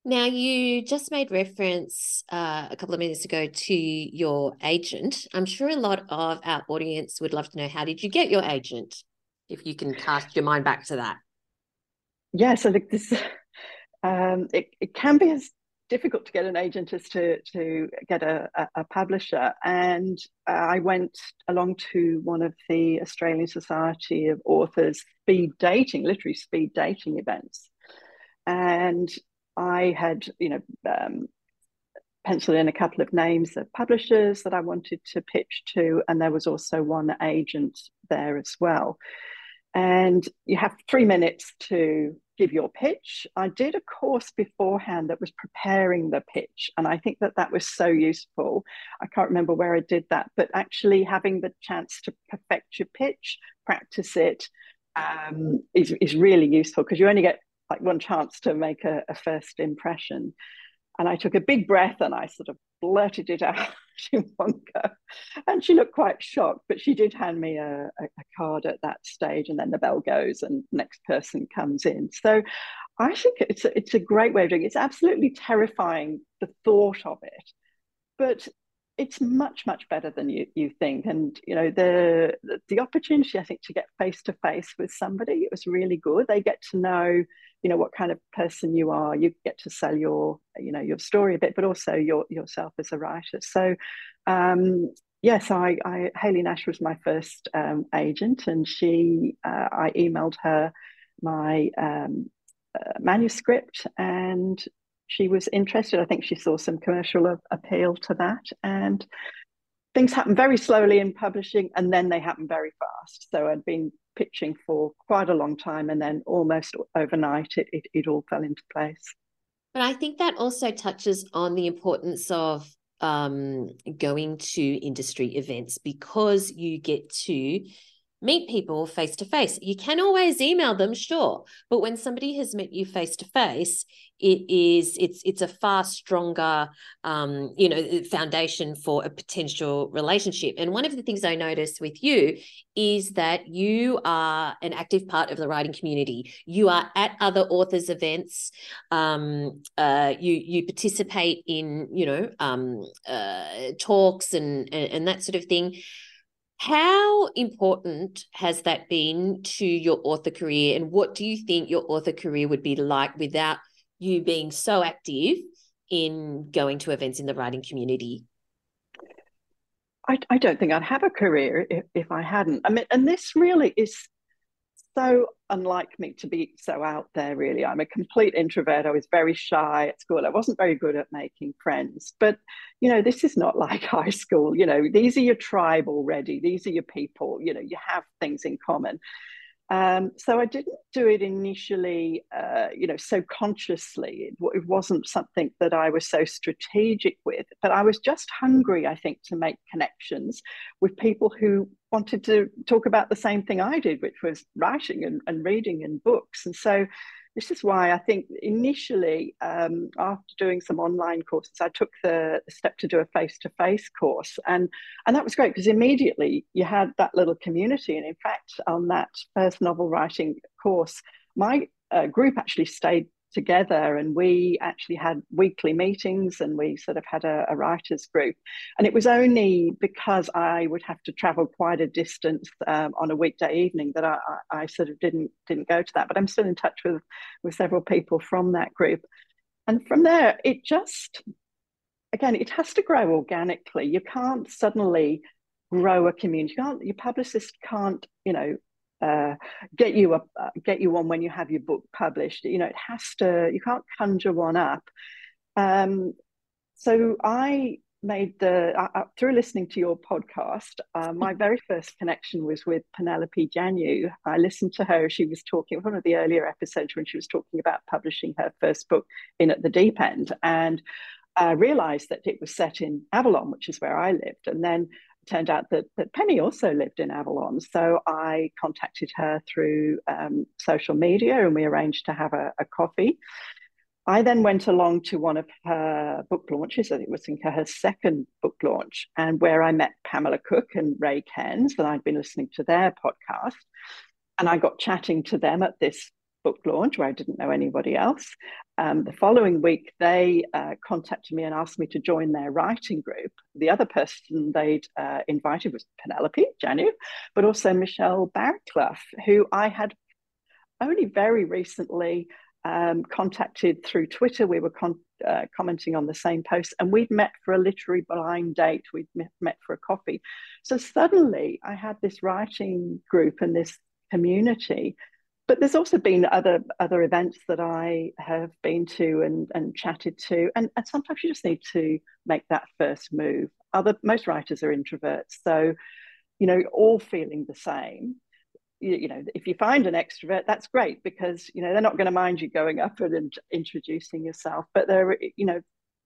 [0.06, 5.26] Now, you just made reference uh, a couple of minutes ago to your agent.
[5.32, 8.28] I'm sure a lot of our audience would love to know how did you get
[8.28, 9.02] your agent?
[9.48, 11.16] If you can cast your mind back to that.
[12.34, 13.14] Yeah, so like this,
[14.02, 15.48] um, it, it can be as
[15.88, 19.52] difficult to get an agent as to to get a, a, publisher.
[19.62, 21.16] And uh, I went
[21.48, 27.70] along to one of the Australian Society of Authors speed dating, literally speed dating events,
[28.46, 29.08] and
[29.56, 30.60] I had you know.
[30.88, 31.28] Um,
[32.24, 36.20] penciled in a couple of names of publishers that I wanted to pitch to, and
[36.20, 37.78] there was also one agent
[38.08, 38.96] there as well.
[39.74, 43.26] And you have three minutes to give your pitch.
[43.36, 47.52] I did a course beforehand that was preparing the pitch, and I think that that
[47.52, 48.64] was so useful.
[49.02, 52.88] I can't remember where I did that, but actually having the chance to perfect your
[52.94, 54.48] pitch, practice it,
[54.96, 57.40] um, is is really useful because you only get
[57.70, 60.34] like one chance to make a, a first impression.
[60.98, 63.70] And I took a big breath and I sort of blurted it out
[64.12, 64.90] in one go.
[65.46, 68.80] And she looked quite shocked, but she did hand me a, a, a card at
[68.82, 69.48] that stage.
[69.48, 72.10] And then the bell goes and next person comes in.
[72.12, 72.42] So
[72.98, 74.66] I think it's a, it's a great way of doing it.
[74.66, 77.50] It's absolutely terrifying, the thought of it.
[78.18, 78.46] But
[78.96, 81.06] it's much much better than you you think.
[81.06, 82.34] And you know the
[82.68, 86.26] the opportunity i think to get face to face with somebody it was really good.
[86.28, 87.24] They get to know
[87.62, 89.16] you know what kind of person you are.
[89.16, 92.72] You get to sell your you know your story a bit but also your yourself
[92.78, 93.40] as a writer.
[93.40, 93.74] So
[94.26, 94.90] um
[95.22, 100.34] yes i, I Haylee Nash was my first um, agent and she uh, i emailed
[100.42, 100.72] her
[101.22, 102.30] my um,
[102.78, 104.62] uh, manuscript and
[105.06, 109.06] she was interested i think she saw some commercial appeal to that and
[109.94, 113.28] things happen very slowly in publishing and then they happen very fast.
[113.30, 117.84] So I'd been pitching for quite a long time and then almost overnight it, it,
[117.94, 119.14] it all fell into place.
[119.72, 122.68] But I think that also touches on the importance of
[123.00, 127.60] um, going to industry events because you get to
[128.24, 129.58] meet people face to face.
[129.62, 133.84] You can always email them, sure, but when somebody has met you face to face,
[134.20, 136.68] it is it's it's a far stronger
[137.02, 140.54] um, you know foundation for a potential relationship.
[140.56, 142.38] And one of the things I noticed with you
[142.76, 146.32] is that you are an active part of the writing community.
[146.46, 148.52] You are at other authors' events.
[148.90, 155.22] Um, uh, you you participate in you know um, uh, talks and, and and that
[155.22, 155.74] sort of thing
[156.58, 160.76] how important has that been to your author career?
[160.76, 163.58] And what do you think your author career would be like without
[163.98, 165.38] you being so active
[165.90, 168.24] in going to events in the writing community?
[170.08, 172.62] I, I don't think I'd have a career if, if I hadn't.
[172.64, 174.08] I mean, and this really is
[174.96, 177.64] so unlike me to be so out there, really.
[177.64, 178.86] I'm a complete introvert.
[178.86, 180.24] I was very shy at school.
[180.24, 182.14] I wasn't very good at making friends.
[182.18, 182.38] But,
[182.80, 184.56] you know, this is not like high school.
[184.56, 187.38] You know, these are your tribe already, these are your people.
[187.40, 189.00] You know, you have things in common.
[189.70, 194.28] Um, so I didn't do it initially, uh, you know, so consciously.
[194.30, 198.86] It, it, wasn't something that I was so strategic with, but I was just hungry,
[198.86, 200.42] I think, to make connections
[200.82, 205.04] with people who wanted to talk about the same thing I did, which was writing
[205.04, 206.44] and, and reading and books.
[206.44, 206.86] And so
[207.34, 212.40] this is why I think initially, um, after doing some online courses, I took the,
[212.48, 214.68] step to do a face-to-face course, and
[215.06, 217.96] and that was great because immediately you had that little community.
[217.96, 221.02] And in fact, on that first novel writing course,
[221.36, 226.96] my uh, group actually stayed together and we actually had weekly meetings and we sort
[226.96, 228.36] of had a, a, writers group.
[228.78, 233.10] And it was only because i would have to travel quite a distance um, on
[233.10, 234.18] a weekday evening that I,
[234.50, 236.08] I, sort of didn't didn't go to that.
[236.08, 237.02] But i'm still in touch with
[237.42, 239.04] with several people from that group.
[239.66, 241.22] And from there it just
[242.12, 243.86] again it has to grow organically.
[243.86, 245.22] You can't suddenly
[245.70, 246.54] grow a community.
[246.56, 248.56] You can't your publicist can't you know
[249.04, 249.34] uh,
[249.76, 252.44] get you a uh, get you one when you have your book published.
[252.44, 253.50] You know, it has to.
[253.52, 254.82] You can't conjure one up.
[255.56, 256.14] Um,
[256.74, 260.80] so I made the uh, through listening to your podcast.
[260.94, 264.10] Uh, my very first connection was with Penelope Janu.
[264.24, 265.10] I listened to her.
[265.10, 268.52] She was talking one of the earlier episodes when she was talking about publishing her
[268.60, 269.06] first book
[269.38, 270.80] in at the deep end and.
[271.36, 274.46] I realized that it was set in Avalon, which is where I lived.
[274.46, 274.90] And then
[275.26, 277.60] turned out that, that Penny also lived in Avalon.
[277.60, 282.64] So I contacted her through um, social media and we arranged to have a, a,
[282.64, 283.18] coffee.
[284.06, 286.92] I then went along to one of her book launches.
[286.92, 290.74] I think it was in her second book launch, and where I met Pamela Cook
[290.74, 293.54] and Rae Cairns, and I'd been listening to their podcast.
[294.38, 296.10] And I got chatting to them at this
[296.44, 298.26] book launch where I didn't know anybody else.
[298.78, 303.00] Um, the following week, they uh, contacted me and asked me to join their writing
[303.00, 303.32] group.
[303.56, 306.90] The other person they'd uh, invited was Penelope Janu,
[307.34, 309.94] but also Michelle Barraclough, who I had
[310.80, 312.28] only very recently
[312.64, 314.46] um, contacted through Twitter.
[314.46, 318.04] We were con- uh, commenting on the same post, and we'd met for a literary
[318.06, 318.84] blind date.
[318.92, 319.08] We'd
[319.40, 320.20] met for a coffee.
[320.62, 323.78] So suddenly, I had this writing group and this
[324.10, 324.96] community
[325.46, 330.18] but there's also been other other events that I have been to and, and chatted
[330.28, 333.50] to, and, and sometimes you just need to make that first move.
[333.72, 335.74] Other most writers are introverts, so
[336.38, 338.16] you know, all feeling the same.
[338.80, 341.96] You, you know, if you find an extrovert, that's great because you know they're not
[341.96, 344.64] going to mind you going up and, introducing yourself.
[344.74, 345.60] But they're, you know,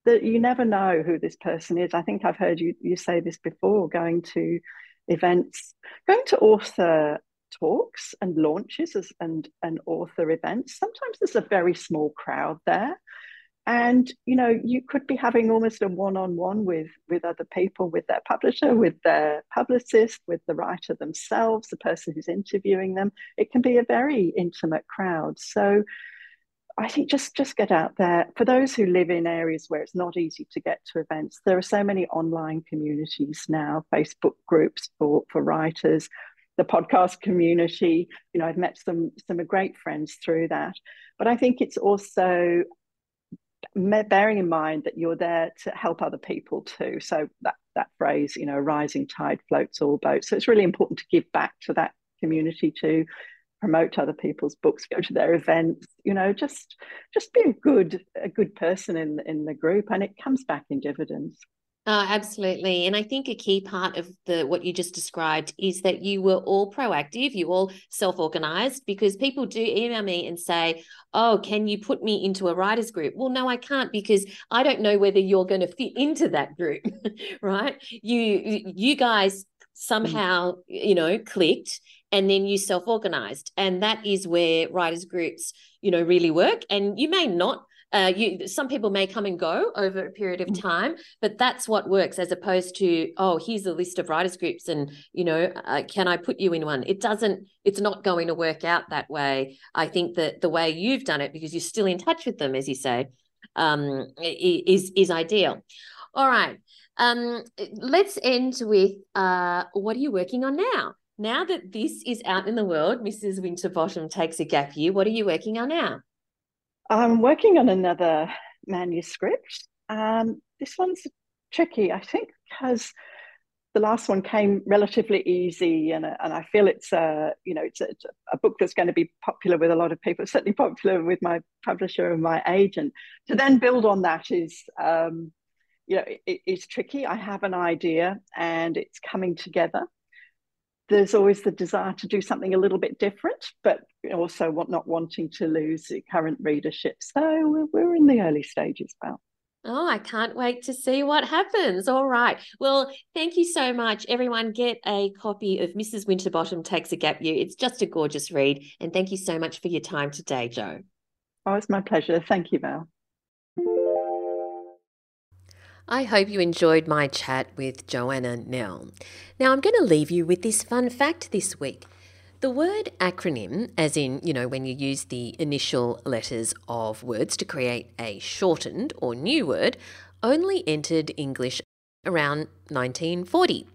[0.04, 1.94] that you never know who this person is.
[1.94, 4.58] I think I've heard you you say this before, going to
[5.08, 5.74] events,
[6.06, 7.20] going to author
[7.58, 12.98] talks and launches as, and, and author events, sometimes there's a very small crowd there.
[13.66, 18.06] And you know, you could be having almost a one-on-one with with other people, with
[18.06, 23.12] their publisher, with their publicist, with the writer themselves, the person who's interviewing them.
[23.36, 25.38] It can be a very intimate crowd.
[25.38, 25.84] So
[26.78, 28.30] I think just just get out there.
[28.36, 31.58] For those who live in areas where it's not easy to get to events, there
[31.58, 36.08] are so many online communities now, Facebook groups for for writers,
[36.58, 38.08] the podcast community.
[38.34, 40.74] You know, I've met some some great friends through that.
[41.18, 42.64] But I think it's also
[43.74, 47.00] bearing in mind that you're there to help other people too.
[47.00, 50.28] So that that phrase, you know, rising tide floats all boats.
[50.28, 53.04] So it's really important to give back to that community to
[53.60, 56.76] promote other people's books, go to their events, you know, just
[57.14, 60.64] just be a good a good person in in the group, and it comes back
[60.70, 61.38] in dividends.
[61.86, 62.86] Oh, absolutely.
[62.86, 66.20] And I think a key part of the what you just described is that you
[66.20, 71.66] were all proactive, you all self-organized because people do email me and say, "Oh, can
[71.66, 74.98] you put me into a writers group?" Well, no, I can't because I don't know
[74.98, 76.82] whether you're going to fit into that group,
[77.42, 77.82] right?
[77.90, 79.46] You you guys mm.
[79.72, 81.80] somehow, you know, clicked
[82.12, 83.52] and then you self-organized.
[83.56, 88.12] And that is where writers groups, you know, really work and you may not uh,
[88.14, 90.60] you some people may come and go over a period of mm.
[90.60, 94.68] time, but that's what works as opposed to oh here's a list of writers groups
[94.68, 96.84] and you know uh, can I put you in one?
[96.86, 97.46] It doesn't.
[97.64, 99.58] It's not going to work out that way.
[99.74, 102.54] I think that the way you've done it because you're still in touch with them,
[102.54, 103.08] as you say,
[103.56, 105.64] um, is is ideal.
[106.14, 106.58] All right.
[106.98, 110.94] Um, let's end with uh, what are you working on now?
[111.16, 113.40] Now that this is out in the world, Mrs.
[113.40, 114.92] Winterbottom takes a gap year.
[114.92, 116.00] What are you working on now?
[116.90, 118.32] I'm working on another
[118.66, 119.66] manuscript.
[119.88, 121.02] Um, this one's
[121.52, 122.92] tricky, I think, because
[123.74, 127.80] the last one came relatively easy, and, and I feel it's a you know it's
[127.80, 130.26] a, it's a, book that's going to be popular with a lot of people.
[130.26, 132.94] Certainly popular with my publisher and my agent.
[133.28, 135.32] To then build on that is um,
[135.86, 137.06] you know it, it's tricky.
[137.06, 139.86] I have an idea, and it's coming together
[140.88, 143.80] there's always the desire to do something a little bit different, but
[144.12, 146.96] also not wanting to lose the current readership.
[147.00, 149.20] So we're in the early stages, Val.
[149.64, 151.88] Oh, I can't wait to see what happens.
[151.88, 152.38] All right.
[152.60, 154.06] Well, thank you so much.
[154.08, 156.06] Everyone, get a copy of Mrs.
[156.06, 157.34] Winterbottom Takes a Gap Year.
[157.34, 158.64] It's just a gorgeous read.
[158.80, 160.80] And thank you so much for your time today, Joe.
[161.44, 162.22] Oh, it's my pleasure.
[162.26, 162.88] Thank you, Val.
[165.88, 168.90] I hope you enjoyed my chat with Joanna Nell.
[169.40, 171.84] Now, I'm going to leave you with this fun fact this week.
[172.40, 177.36] The word acronym, as in, you know, when you use the initial letters of words
[177.38, 179.76] to create a shortened or new word,
[180.22, 181.60] only entered English
[182.06, 183.66] around 1940.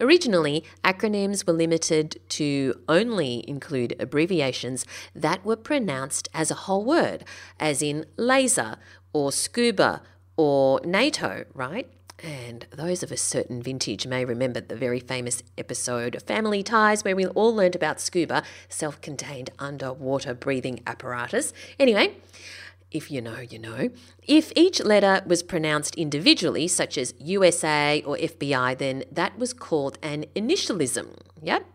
[0.00, 7.24] Originally, acronyms were limited to only include abbreviations that were pronounced as a whole word,
[7.60, 8.78] as in laser
[9.12, 10.02] or scuba
[10.36, 11.88] or NATO, right?
[12.22, 17.04] And those of a certain vintage may remember the very famous episode of Family Ties
[17.04, 21.52] where we all learned about scuba, self contained underwater breathing apparatus.
[21.78, 22.16] Anyway,
[22.90, 23.90] if you know, you know.
[24.26, 29.98] If each letter was pronounced individually, such as USA or FBI, then that was called
[30.02, 31.18] an initialism.
[31.42, 31.66] Yep.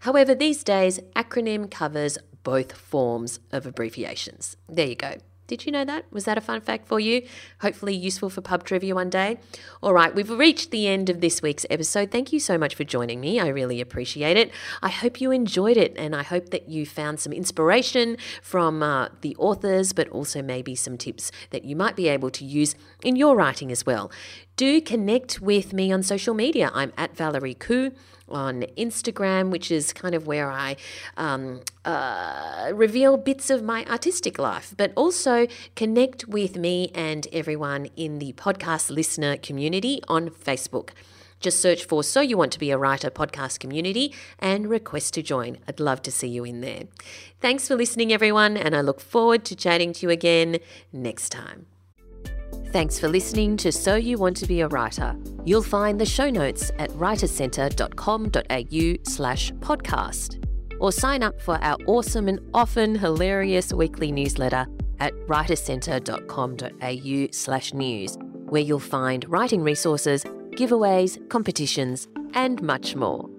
[0.00, 4.56] However, these days, acronym covers both forms of abbreviations.
[4.68, 5.16] There you go.
[5.48, 6.04] Did you know that?
[6.12, 7.26] Was that a fun fact for you?
[7.62, 9.38] Hopefully useful for pub trivia one day.
[9.82, 12.10] All right, we've reached the end of this week's episode.
[12.10, 13.40] Thank you so much for joining me.
[13.40, 14.52] I really appreciate it.
[14.82, 19.08] I hope you enjoyed it and I hope that you found some inspiration from uh,
[19.22, 23.16] the authors, but also maybe some tips that you might be able to use in
[23.16, 24.10] your writing as well.
[24.56, 26.70] Do connect with me on social media.
[26.74, 27.92] I'm at Valerie Khoo
[28.28, 30.76] on Instagram, which is kind of where I
[31.16, 35.46] um, uh, reveal bits of my artistic life, but also
[35.76, 40.90] connect with me and everyone in the podcast listener community on Facebook.
[41.40, 45.22] Just search for So You Want to Be a Writer podcast community and request to
[45.22, 45.58] join.
[45.68, 46.84] I'd love to see you in there.
[47.40, 50.58] Thanks for listening, everyone, and I look forward to chatting to you again
[50.92, 51.66] next time.
[52.70, 55.16] Thanks for listening to So You Want to Be a Writer.
[55.46, 60.44] You'll find the show notes at writerscentre.com.au slash podcast.
[60.78, 64.66] Or sign up for our awesome and often hilarious weekly newsletter
[65.00, 68.18] at writerscentre.com.au slash news,
[68.50, 73.30] where you'll find writing resources, giveaways, competitions, and much more.